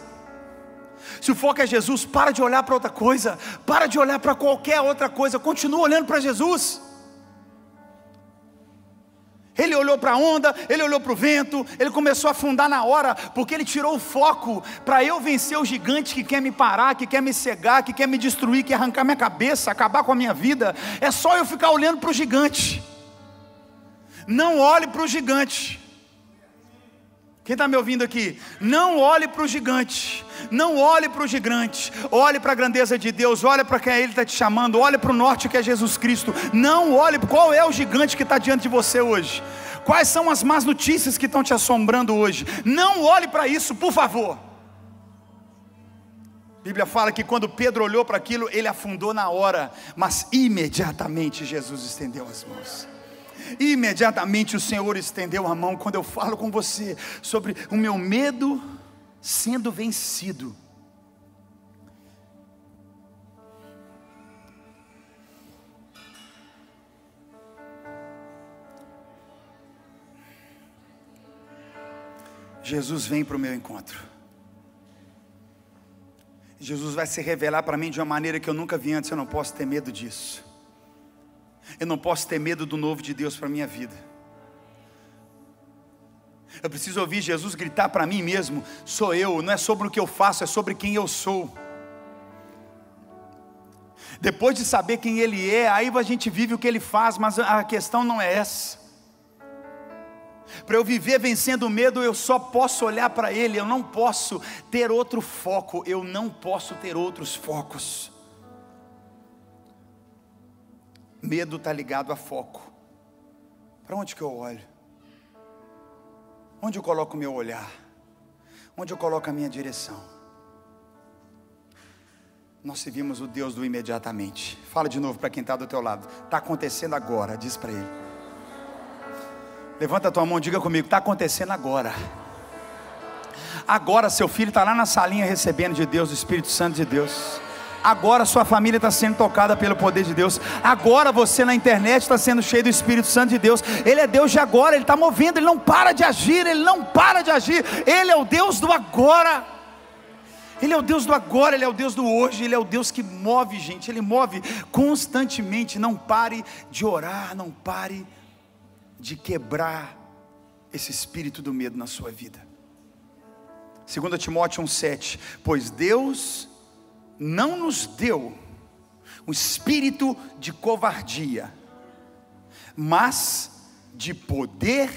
Se 1.21 1.31
o 1.31 1.35
foco 1.35 1.61
é 1.61 1.67
Jesus, 1.67 2.03
para 2.05 2.31
de 2.31 2.41
olhar 2.41 2.63
para 2.63 2.73
outra 2.73 2.89
coisa, 2.89 3.37
para 3.65 3.85
de 3.85 3.99
olhar 3.99 4.19
para 4.19 4.33
qualquer 4.33 4.81
outra 4.81 5.07
coisa, 5.07 5.37
continua 5.37 5.81
olhando 5.81 6.05
para 6.05 6.19
Jesus. 6.19 6.88
Ele 9.59 9.75
olhou 9.75 9.97
para 9.97 10.13
a 10.13 10.17
onda, 10.17 10.55
ele 10.69 10.81
olhou 10.81 10.99
para 10.99 11.11
o 11.11 11.15
vento, 11.15 11.65
ele 11.77 11.91
começou 11.91 12.29
a 12.29 12.31
afundar 12.31 12.69
na 12.69 12.83
hora, 12.83 13.13
porque 13.13 13.53
ele 13.53 13.65
tirou 13.65 13.95
o 13.95 13.99
foco 13.99 14.63
para 14.85 15.03
eu 15.03 15.19
vencer 15.19 15.59
o 15.59 15.65
gigante 15.65 16.15
que 16.15 16.23
quer 16.23 16.41
me 16.41 16.51
parar, 16.51 16.95
que 16.95 17.05
quer 17.05 17.21
me 17.21 17.33
cegar, 17.33 17.83
que 17.83 17.93
quer 17.93 18.07
me 18.07 18.17
destruir, 18.17 18.63
que 18.63 18.69
quer 18.69 18.75
arrancar 18.75 19.03
minha 19.03 19.17
cabeça, 19.17 19.69
acabar 19.69 20.03
com 20.03 20.13
a 20.13 20.15
minha 20.15 20.33
vida. 20.33 20.73
É 21.01 21.11
só 21.11 21.37
eu 21.37 21.45
ficar 21.45 21.71
olhando 21.71 21.99
para 21.99 22.09
o 22.09 22.13
gigante. 22.13 22.81
Não 24.25 24.59
olhe 24.59 24.87
para 24.87 25.03
o 25.03 25.07
gigante. 25.07 25.79
Quem 27.49 27.55
está 27.55 27.67
me 27.67 27.75
ouvindo 27.75 28.03
aqui? 28.03 28.39
Não 28.61 28.99
olhe 28.99 29.27
para 29.27 29.41
o 29.41 29.47
gigante, 29.47 30.23
não 30.51 30.77
olhe 30.77 31.09
para 31.09 31.23
o 31.23 31.25
gigante, 31.25 31.91
olhe 32.11 32.39
para 32.39 32.51
a 32.51 32.55
grandeza 32.55 32.95
de 32.95 33.11
Deus, 33.11 33.43
olhe 33.43 33.63
para 33.63 33.79
quem 33.79 33.91
Ele 33.91 34.11
está 34.11 34.23
te 34.23 34.35
chamando, 34.35 34.79
olhe 34.79 34.99
para 34.99 35.09
o 35.09 35.15
norte 35.15 35.49
que 35.49 35.57
é 35.57 35.63
Jesus 35.63 35.97
Cristo. 35.97 36.31
Não 36.53 36.93
olhe 36.93 37.17
qual 37.17 37.51
é 37.51 37.65
o 37.65 37.71
gigante 37.71 38.15
que 38.15 38.21
está 38.21 38.37
diante 38.37 38.61
de 38.61 38.67
você 38.67 39.01
hoje, 39.01 39.41
quais 39.83 40.07
são 40.07 40.29
as 40.29 40.43
más 40.43 40.63
notícias 40.63 41.17
que 41.17 41.25
estão 41.25 41.41
te 41.41 41.51
assombrando 41.51 42.15
hoje. 42.15 42.45
Não 42.63 43.01
olhe 43.01 43.27
para 43.27 43.47
isso, 43.47 43.73
por 43.73 43.91
favor. 43.91 44.37
A 46.59 46.61
Bíblia 46.63 46.85
fala 46.85 47.11
que 47.11 47.23
quando 47.23 47.49
Pedro 47.49 47.83
olhou 47.83 48.05
para 48.05 48.17
aquilo, 48.17 48.47
ele 48.51 48.67
afundou 48.67 49.11
na 49.11 49.27
hora, 49.27 49.71
mas 49.95 50.27
imediatamente 50.31 51.45
Jesus 51.45 51.83
estendeu 51.83 52.27
as 52.29 52.43
mãos. 52.43 52.98
Imediatamente 53.59 54.55
o 54.55 54.59
Senhor 54.59 54.95
estendeu 54.97 55.47
a 55.47 55.55
mão 55.55 55.75
quando 55.75 55.95
eu 55.95 56.03
falo 56.03 56.37
com 56.37 56.49
você 56.51 56.95
sobre 57.21 57.55
o 57.69 57.77
meu 57.77 57.97
medo 57.97 58.61
sendo 59.21 59.71
vencido. 59.71 60.55
Jesus 72.69 73.07
vem 73.07 73.25
para 73.25 73.35
o 73.35 73.39
meu 73.39 73.53
encontro. 73.53 73.99
Jesus 76.59 76.93
vai 76.93 77.07
se 77.07 77.19
revelar 77.19 77.63
para 77.63 77.77
mim 77.77 77.89
de 77.89 77.99
uma 77.99 78.05
maneira 78.05 78.39
que 78.39 78.47
eu 78.49 78.53
nunca 78.53 78.77
vi 78.77 78.93
antes, 78.93 79.09
eu 79.09 79.17
não 79.17 79.25
posso 79.25 79.53
ter 79.53 79.65
medo 79.65 79.91
disso. 79.91 80.48
Eu 81.77 81.85
não 81.85 81.97
posso 81.97 82.27
ter 82.27 82.39
medo 82.39 82.65
do 82.65 82.77
novo 82.77 83.01
de 83.01 83.13
Deus 83.13 83.35
para 83.35 83.49
minha 83.49 83.67
vida. 83.67 83.95
Eu 86.63 86.69
preciso 86.69 86.99
ouvir 86.99 87.21
Jesus 87.21 87.55
gritar 87.55 87.89
para 87.89 88.05
mim 88.05 88.21
mesmo: 88.21 88.63
sou 88.85 89.13
eu, 89.13 89.41
não 89.41 89.53
é 89.53 89.57
sobre 89.57 89.87
o 89.87 89.91
que 89.91 89.99
eu 89.99 90.07
faço, 90.07 90.43
é 90.43 90.47
sobre 90.47 90.73
quem 90.73 90.95
eu 90.95 91.07
sou. 91.07 91.53
Depois 94.19 94.55
de 94.55 94.65
saber 94.65 94.97
quem 94.97 95.19
Ele 95.19 95.53
é, 95.53 95.69
aí 95.69 95.89
a 95.93 96.03
gente 96.03 96.29
vive 96.29 96.53
o 96.53 96.57
que 96.57 96.67
Ele 96.67 96.79
faz, 96.79 97.17
mas 97.17 97.39
a 97.39 97.63
questão 97.63 98.03
não 98.03 98.21
é 98.21 98.33
essa. 98.33 98.79
Para 100.65 100.75
eu 100.75 100.83
viver 100.83 101.19
vencendo 101.19 101.63
o 101.63 101.69
medo, 101.69 102.03
eu 102.03 102.13
só 102.13 102.39
posso 102.39 102.83
olhar 102.85 103.09
para 103.11 103.31
Ele, 103.31 103.57
eu 103.57 103.65
não 103.65 103.83
posso 103.83 104.41
ter 104.71 104.91
outro 104.91 105.21
foco, 105.21 105.83
eu 105.85 106.03
não 106.03 106.29
posso 106.29 106.75
ter 106.75 106.97
outros 106.97 107.35
focos. 107.35 108.11
Medo 111.21 111.57
está 111.57 111.73
ligado 111.73 112.11
a 112.11 112.15
foco. 112.15 112.61
Para 113.85 113.95
onde 113.95 114.15
que 114.15 114.21
eu 114.21 114.35
olho? 114.35 114.61
Onde 116.61 116.77
eu 116.77 116.83
coloco 116.83 117.15
o 117.15 117.19
meu 117.19 117.33
olhar? 117.33 117.69
Onde 118.77 118.93
eu 118.93 118.97
coloco 118.97 119.29
a 119.29 119.33
minha 119.33 119.49
direção? 119.49 119.99
Nós 122.63 122.79
servimos 122.79 123.21
o 123.21 123.27
Deus 123.27 123.55
do 123.55 123.65
imediatamente. 123.65 124.57
Fala 124.69 124.89
de 124.89 124.99
novo 124.99 125.17
para 125.17 125.29
quem 125.29 125.41
está 125.41 125.55
do 125.55 125.65
teu 125.65 125.81
lado. 125.81 126.07
Está 126.25 126.37
acontecendo 126.37 126.93
agora, 126.93 127.37
diz 127.37 127.55
para 127.55 127.71
ele. 127.71 127.87
Levanta 129.79 130.09
a 130.09 130.11
tua 130.11 130.25
mão, 130.25 130.39
diga 130.39 130.59
comigo, 130.59 130.87
está 130.87 130.97
acontecendo 130.97 131.51
agora. 131.51 131.93
Agora 133.65 134.09
seu 134.09 134.27
filho 134.27 134.49
está 134.49 134.63
lá 134.63 134.75
na 134.75 134.85
salinha 134.85 135.25
recebendo 135.25 135.73
de 135.73 135.85
Deus, 135.85 136.11
o 136.11 136.13
Espírito 136.13 136.49
Santo 136.49 136.75
de 136.75 136.85
Deus. 136.85 137.39
Agora 137.83 138.25
sua 138.25 138.43
família 138.43 138.77
está 138.77 138.91
sendo 138.91 139.15
tocada 139.15 139.55
pelo 139.55 139.75
poder 139.75 140.03
de 140.03 140.13
Deus. 140.13 140.39
Agora 140.63 141.11
você 141.11 141.45
na 141.45 141.55
internet 141.55 142.03
está 142.03 142.17
sendo 142.17 142.41
cheio 142.41 142.63
do 142.63 142.69
Espírito 142.69 143.07
Santo 143.07 143.29
de 143.29 143.37
Deus. 143.37 143.63
Ele 143.85 144.01
é 144.01 144.07
Deus 144.07 144.31
de 144.31 144.39
agora, 144.39 144.75
Ele 144.75 144.83
está 144.83 144.97
movendo, 144.97 145.37
Ele 145.37 145.45
não 145.45 145.57
para 145.57 145.93
de 145.93 146.03
agir, 146.03 146.45
Ele 146.45 146.63
não 146.63 146.83
para 146.83 147.21
de 147.21 147.31
agir. 147.31 147.63
Ele 147.85 148.11
é 148.11 148.15
o 148.15 148.25
Deus 148.25 148.59
do 148.59 148.71
agora. 148.71 149.45
Ele 150.61 150.73
é 150.73 150.77
o 150.77 150.81
Deus 150.81 151.05
do 151.05 151.13
agora, 151.13 151.55
Ele 151.55 151.63
é 151.63 151.67
o 151.67 151.73
Deus 151.73 151.95
do 151.95 152.05
hoje, 152.05 152.43
Ele 152.43 152.53
é 152.53 152.59
o 152.59 152.65
Deus 152.65 152.91
que 152.91 153.01
move, 153.01 153.57
gente. 153.59 153.89
Ele 153.89 154.01
move 154.01 154.41
constantemente. 154.71 155.79
Não 155.79 155.95
pare 155.95 156.43
de 156.69 156.85
orar, 156.85 157.33
não 157.35 157.49
pare 157.49 158.05
de 158.99 159.15
quebrar 159.15 159.97
esse 160.73 160.91
espírito 160.91 161.41
do 161.41 161.53
medo 161.53 161.77
na 161.77 161.87
sua 161.87 162.11
vida. 162.11 162.45
2 163.87 164.21
Timóteo 164.21 164.61
1,7: 164.61 165.17
Pois 165.43 165.69
Deus 165.69 166.48
não 167.19 167.57
nos 167.57 167.85
deu 167.85 168.33
um 169.27 169.31
espírito 169.31 170.15
de 170.39 170.53
covardia, 170.53 171.53
mas 172.75 173.51
de 173.93 174.13
poder, 174.13 174.89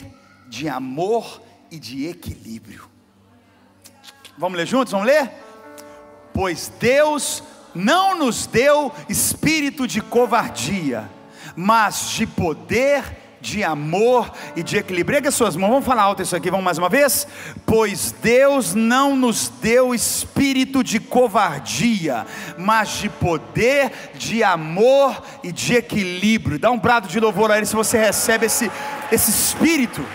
de 0.49 0.69
amor 0.69 1.43
e 1.71 1.79
de 1.79 2.07
equilíbrio. 2.07 2.89
Vamos 4.39 4.57
ler 4.57 4.67
juntos? 4.67 4.93
Vamos 4.93 5.07
ler? 5.07 5.31
Pois 6.33 6.73
Deus 6.79 7.43
não 7.75 8.17
nos 8.17 8.47
deu 8.47 8.93
espírito 9.09 9.87
de 9.87 10.01
covardia, 10.01 11.11
mas 11.57 12.11
de 12.11 12.27
poder, 12.27 13.05
de 13.43 13.65
amor 13.65 14.33
e 14.55 14.63
de 14.63 14.79
equilíbrio. 14.79 15.17
Ergue 15.17 15.29
as 15.29 15.35
suas 15.35 15.57
mãos, 15.57 15.71
vamos 15.71 15.85
falar 15.85 16.05
alto 16.05 16.23
isso 16.23 16.37
aqui, 16.37 16.49
vamos 16.49 16.65
mais 16.65 16.79
uma 16.79 16.89
vez? 16.89 17.27
Pois 17.67 18.15
Deus 18.23 18.73
não 18.73 19.17
nos 19.17 19.49
deu 19.61 19.93
espírito 19.93 20.83
de 20.85 21.01
covardia, 21.01 22.25
mas 22.57 22.91
de 22.91 23.09
poder, 23.09 24.13
de 24.15 24.45
amor 24.45 25.21
e 25.43 25.51
de 25.51 25.75
equilíbrio. 25.75 26.59
Dá 26.59 26.71
um 26.71 26.79
brado 26.79 27.09
de 27.09 27.19
louvor 27.19 27.51
a 27.51 27.57
Ele 27.57 27.67
se 27.67 27.75
você 27.75 27.99
recebe 27.99 28.47
esse, 28.47 28.71
esse 29.11 29.31
espírito. 29.31 30.07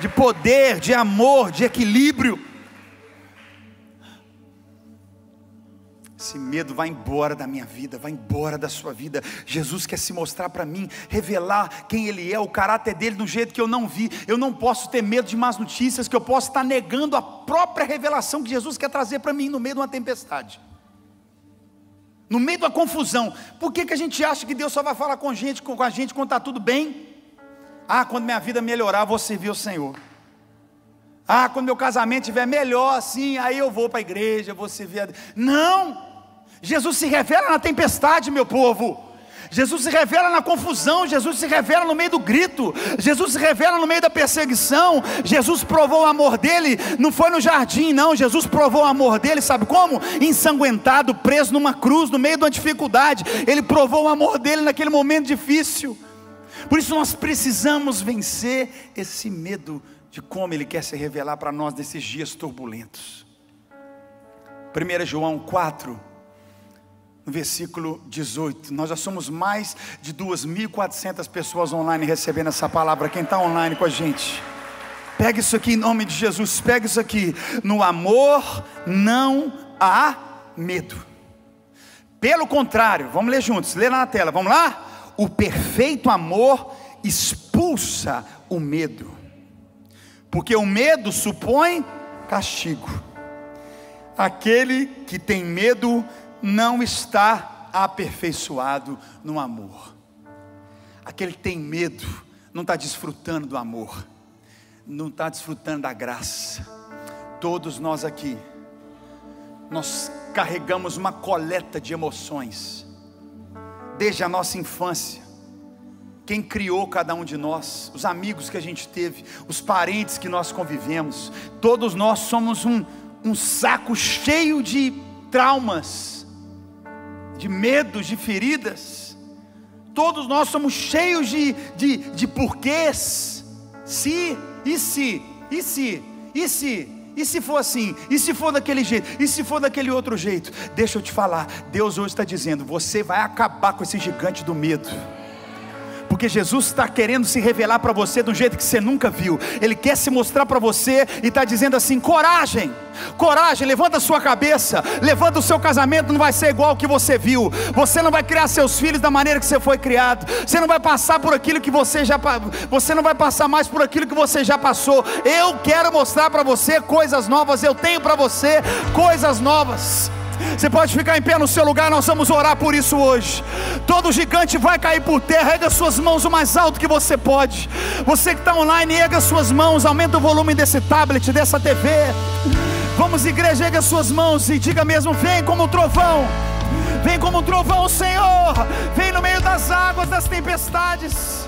De 0.00 0.08
poder, 0.08 0.80
de 0.80 0.94
amor, 0.94 1.52
de 1.52 1.64
equilíbrio. 1.64 2.51
Esse 6.22 6.38
medo 6.38 6.72
vai 6.72 6.86
embora 6.86 7.34
da 7.34 7.48
minha 7.48 7.64
vida, 7.64 7.98
vai 7.98 8.12
embora 8.12 8.56
da 8.56 8.68
sua 8.68 8.92
vida. 8.92 9.20
Jesus 9.44 9.86
quer 9.86 9.98
se 9.98 10.12
mostrar 10.12 10.48
para 10.50 10.64
mim, 10.64 10.88
revelar 11.08 11.88
quem 11.88 12.06
Ele 12.06 12.32
é, 12.32 12.38
o 12.38 12.46
caráter 12.46 12.94
dele 12.94 13.16
do 13.16 13.26
jeito 13.26 13.52
que 13.52 13.60
eu 13.60 13.66
não 13.66 13.88
vi. 13.88 14.08
Eu 14.28 14.38
não 14.38 14.52
posso 14.52 14.88
ter 14.88 15.02
medo 15.02 15.26
de 15.26 15.36
más 15.36 15.58
notícias, 15.58 16.06
que 16.06 16.14
eu 16.14 16.20
posso 16.20 16.46
estar 16.46 16.62
negando 16.62 17.16
a 17.16 17.22
própria 17.22 17.84
revelação 17.84 18.40
que 18.44 18.50
Jesus 18.50 18.78
quer 18.78 18.88
trazer 18.88 19.18
para 19.18 19.32
mim 19.32 19.48
no 19.48 19.58
meio 19.58 19.74
de 19.74 19.80
uma 19.80 19.88
tempestade. 19.88 20.60
No 22.30 22.38
meio 22.38 22.58
de 22.58 22.64
uma 22.66 22.70
confusão. 22.70 23.34
Por 23.58 23.72
que, 23.72 23.84
que 23.84 23.92
a 23.92 23.96
gente 23.96 24.24
acha 24.24 24.46
que 24.46 24.54
Deus 24.54 24.72
só 24.72 24.80
vai 24.80 24.94
falar 24.94 25.16
com 25.16 25.28
a 25.28 25.34
gente, 25.34 25.60
com 25.60 25.82
a 25.82 25.90
gente 25.90 26.14
quando 26.14 26.26
está 26.26 26.38
tudo 26.38 26.60
bem? 26.60 27.16
Ah, 27.88 28.04
quando 28.04 28.22
minha 28.22 28.38
vida 28.38 28.62
melhorar, 28.62 29.04
vou 29.04 29.18
servir 29.18 29.50
o 29.50 29.56
Senhor. 29.56 29.98
Ah, 31.26 31.48
quando 31.48 31.66
meu 31.66 31.76
casamento 31.76 32.22
estiver 32.22 32.46
melhor 32.46 32.96
assim, 32.96 33.38
aí 33.38 33.58
eu 33.58 33.72
vou 33.72 33.88
para 33.88 33.98
a 33.98 34.02
igreja, 34.02 34.54
vou 34.54 34.68
servir 34.68 35.00
a 35.00 35.06
Deus. 35.06 35.18
Não! 35.34 36.11
Jesus 36.62 36.96
se 36.96 37.06
revela 37.06 37.50
na 37.50 37.58
tempestade, 37.58 38.30
meu 38.30 38.46
povo. 38.46 39.12
Jesus 39.50 39.82
se 39.82 39.90
revela 39.90 40.30
na 40.30 40.40
confusão, 40.40 41.06
Jesus 41.06 41.38
se 41.38 41.46
revela 41.46 41.84
no 41.84 41.94
meio 41.94 42.08
do 42.08 42.18
grito, 42.18 42.74
Jesus 42.98 43.32
se 43.32 43.38
revela 43.38 43.78
no 43.78 43.86
meio 43.86 44.00
da 44.00 44.08
perseguição. 44.08 45.02
Jesus 45.22 45.62
provou 45.62 46.02
o 46.02 46.06
amor 46.06 46.38
dele, 46.38 46.78
não 46.98 47.12
foi 47.12 47.28
no 47.28 47.38
jardim, 47.38 47.92
não. 47.92 48.16
Jesus 48.16 48.46
provou 48.46 48.82
o 48.82 48.86
amor 48.86 49.18
dele, 49.18 49.42
sabe 49.42 49.66
como? 49.66 50.00
Ensanguentado, 50.22 51.14
preso 51.14 51.52
numa 51.52 51.74
cruz, 51.74 52.08
no 52.08 52.18
meio 52.18 52.38
de 52.38 52.44
uma 52.44 52.50
dificuldade. 52.50 53.24
Ele 53.46 53.60
provou 53.60 54.04
o 54.04 54.08
amor 54.08 54.38
dele 54.38 54.62
naquele 54.62 54.88
momento 54.88 55.26
difícil. 55.26 55.98
Por 56.70 56.78
isso 56.78 56.94
nós 56.94 57.12
precisamos 57.12 58.00
vencer 58.00 58.92
esse 58.96 59.28
medo 59.28 59.82
de 60.10 60.22
como 60.22 60.54
Ele 60.54 60.64
quer 60.64 60.82
se 60.82 60.96
revelar 60.96 61.36
para 61.36 61.52
nós 61.52 61.74
nesses 61.74 62.02
dias 62.02 62.34
turbulentos. 62.34 63.26
1 64.74 65.04
João 65.04 65.38
4, 65.38 65.92
no 65.92 66.11
versículo 67.26 68.02
18. 68.08 68.72
Nós 68.74 68.88
já 68.88 68.96
somos 68.96 69.28
mais 69.28 69.76
de 70.00 70.12
2.400 70.12 71.28
pessoas 71.28 71.72
online 71.72 72.06
recebendo 72.06 72.48
essa 72.48 72.68
palavra. 72.68 73.08
Quem 73.08 73.22
está 73.22 73.38
online 73.38 73.76
com 73.76 73.84
a 73.84 73.88
gente? 73.88 74.42
Pega 75.16 75.40
isso 75.40 75.54
aqui 75.54 75.74
em 75.74 75.76
nome 75.76 76.04
de 76.04 76.14
Jesus. 76.14 76.60
Pega 76.60 76.86
isso 76.86 76.98
aqui. 76.98 77.34
No 77.62 77.82
amor 77.82 78.64
não 78.86 79.52
há 79.78 80.16
medo. 80.56 80.96
Pelo 82.20 82.46
contrário, 82.46 83.08
vamos 83.12 83.30
ler 83.30 83.40
juntos. 83.40 83.74
Lê 83.74 83.88
na 83.88 84.06
tela. 84.06 84.30
Vamos 84.30 84.50
lá? 84.50 85.12
O 85.16 85.28
perfeito 85.28 86.10
amor 86.10 86.74
expulsa 87.04 88.24
o 88.48 88.58
medo. 88.58 89.10
Porque 90.30 90.56
o 90.56 90.64
medo 90.64 91.12
supõe 91.12 91.84
castigo. 92.28 92.88
Aquele 94.16 94.86
que 94.86 95.18
tem 95.18 95.44
medo 95.44 96.04
não 96.42 96.82
está 96.82 97.68
aperfeiçoado 97.72 98.98
no 99.22 99.38
amor. 99.38 99.94
Aquele 101.04 101.32
que 101.32 101.38
tem 101.38 101.58
medo 101.58 102.06
não 102.52 102.62
está 102.62 102.76
desfrutando 102.76 103.46
do 103.46 103.56
amor, 103.56 104.06
não 104.86 105.08
está 105.08 105.28
desfrutando 105.28 105.82
da 105.82 105.92
graça. 105.92 106.66
Todos 107.40 107.78
nós 107.78 108.04
aqui, 108.04 108.36
nós 109.70 110.10
carregamos 110.34 110.96
uma 110.96 111.12
coleta 111.12 111.80
de 111.80 111.92
emoções, 111.92 112.86
desde 113.98 114.22
a 114.22 114.28
nossa 114.28 114.58
infância. 114.58 115.22
Quem 116.24 116.40
criou 116.40 116.86
cada 116.86 117.14
um 117.14 117.24
de 117.24 117.36
nós, 117.36 117.90
os 117.94 118.04
amigos 118.04 118.48
que 118.48 118.56
a 118.56 118.60
gente 118.60 118.86
teve, 118.86 119.24
os 119.48 119.60
parentes 119.60 120.18
que 120.18 120.28
nós 120.28 120.52
convivemos, 120.52 121.32
todos 121.60 121.94
nós 121.94 122.20
somos 122.20 122.64
um, 122.64 122.84
um 123.24 123.34
saco 123.34 123.96
cheio 123.96 124.62
de 124.62 124.92
traumas, 125.32 126.21
de 127.38 127.48
medos, 127.48 128.06
de 128.06 128.16
feridas. 128.16 129.16
Todos 129.94 130.26
nós 130.26 130.48
somos 130.48 130.72
cheios 130.72 131.28
de, 131.28 131.52
de, 131.76 131.96
de 131.96 132.26
porquês. 132.26 133.44
Se, 133.84 134.36
e 134.64 134.78
se, 134.78 135.22
e 135.50 135.62
se, 135.62 136.02
e 136.34 136.48
se, 136.48 136.88
e 137.16 137.24
se 137.24 137.40
for 137.40 137.58
assim? 137.58 137.94
E 138.08 138.18
se 138.18 138.32
for 138.32 138.52
daquele 138.52 138.82
jeito? 138.82 139.22
E 139.22 139.28
se 139.28 139.44
for 139.44 139.60
daquele 139.60 139.90
outro 139.90 140.16
jeito? 140.16 140.50
Deixa 140.74 140.98
eu 140.98 141.02
te 141.02 141.12
falar, 141.12 141.46
Deus 141.70 141.98
hoje 141.98 142.14
está 142.14 142.24
dizendo: 142.24 142.64
você 142.64 143.02
vai 143.02 143.20
acabar 143.20 143.74
com 143.74 143.82
esse 143.82 143.98
gigante 143.98 144.44
do 144.44 144.54
medo 144.54 144.88
porque 146.22 146.28
Jesus 146.28 146.66
está 146.66 146.86
querendo 146.86 147.26
se 147.26 147.40
revelar 147.40 147.80
para 147.80 147.92
você 147.92 148.22
do 148.22 148.32
jeito 148.32 148.56
que 148.56 148.62
você 148.62 148.80
nunca 148.80 149.10
viu. 149.10 149.40
Ele 149.60 149.74
quer 149.74 149.96
se 149.96 150.08
mostrar 150.08 150.46
para 150.46 150.60
você 150.60 151.04
e 151.20 151.26
está 151.26 151.44
dizendo 151.44 151.76
assim: 151.76 151.98
coragem, 151.98 152.72
coragem, 153.18 153.66
levanta 153.66 153.96
a 153.96 154.00
sua 154.00 154.20
cabeça, 154.20 154.84
levanta 155.00 155.40
o 155.40 155.42
seu 155.42 155.58
casamento, 155.58 156.12
não 156.12 156.20
vai 156.20 156.32
ser 156.32 156.50
igual 156.50 156.70
ao 156.70 156.76
que 156.76 156.86
você 156.86 157.18
viu. 157.18 157.50
Você 157.74 158.00
não 158.00 158.12
vai 158.12 158.22
criar 158.22 158.46
seus 158.46 158.78
filhos 158.78 159.00
da 159.00 159.10
maneira 159.10 159.40
que 159.40 159.46
você 159.46 159.58
foi 159.58 159.78
criado. 159.78 160.24
Você 160.46 160.60
não 160.60 160.68
vai 160.68 160.78
passar 160.78 161.18
por 161.18 161.34
aquilo 161.34 161.60
que 161.60 161.72
você 161.72 162.04
já 162.04 162.20
você 162.70 162.94
não 162.94 163.02
vai 163.02 163.16
passar 163.16 163.48
mais 163.48 163.66
por 163.66 163.82
aquilo 163.82 164.06
que 164.06 164.14
você 164.14 164.44
já 164.44 164.56
passou. 164.56 165.04
Eu 165.24 165.58
quero 165.58 165.92
mostrar 165.92 166.30
para 166.30 166.44
você 166.44 166.80
coisas 166.80 167.26
novas. 167.26 167.64
Eu 167.64 167.74
tenho 167.74 168.00
para 168.00 168.14
você 168.14 168.62
coisas 168.94 169.40
novas. 169.40 170.08
Você 170.56 170.68
pode 170.68 170.94
ficar 170.94 171.16
em 171.16 171.22
pé 171.22 171.38
no 171.38 171.48
seu 171.48 171.64
lugar, 171.64 171.90
nós 171.90 172.06
vamos 172.06 172.30
orar 172.30 172.56
por 172.56 172.74
isso 172.74 172.96
hoje. 172.96 173.42
Todo 173.86 174.12
gigante 174.12 174.58
vai 174.58 174.78
cair 174.78 175.00
por 175.00 175.20
terra, 175.20 175.52
erga 175.52 175.70
suas 175.70 175.98
mãos 175.98 176.24
o 176.24 176.30
mais 176.30 176.56
alto 176.56 176.78
que 176.78 176.86
você 176.86 177.16
pode. 177.16 177.68
Você 178.06 178.34
que 178.34 178.40
está 178.40 178.54
online, 178.54 178.94
erga 178.94 179.20
suas 179.20 179.50
mãos, 179.50 179.84
aumenta 179.84 180.18
o 180.18 180.20
volume 180.20 180.54
desse 180.54 180.80
tablet, 180.80 181.32
dessa 181.32 181.58
TV. 181.58 181.88
Vamos, 182.96 183.24
igreja, 183.24 183.64
erga 183.64 183.82
suas 183.82 184.10
mãos 184.10 184.48
e 184.48 184.58
diga 184.58 184.84
mesmo: 184.84 185.12
vem 185.14 185.42
como 185.42 185.64
um 185.64 185.68
trovão, 185.68 186.26
vem 187.02 187.18
como 187.18 187.38
um 187.38 187.42
trovão, 187.42 187.88
Senhor, 187.88 188.54
vem 188.94 189.12
no 189.12 189.22
meio 189.22 189.40
das 189.40 189.70
águas, 189.70 190.08
das 190.08 190.24
tempestades. 190.24 191.41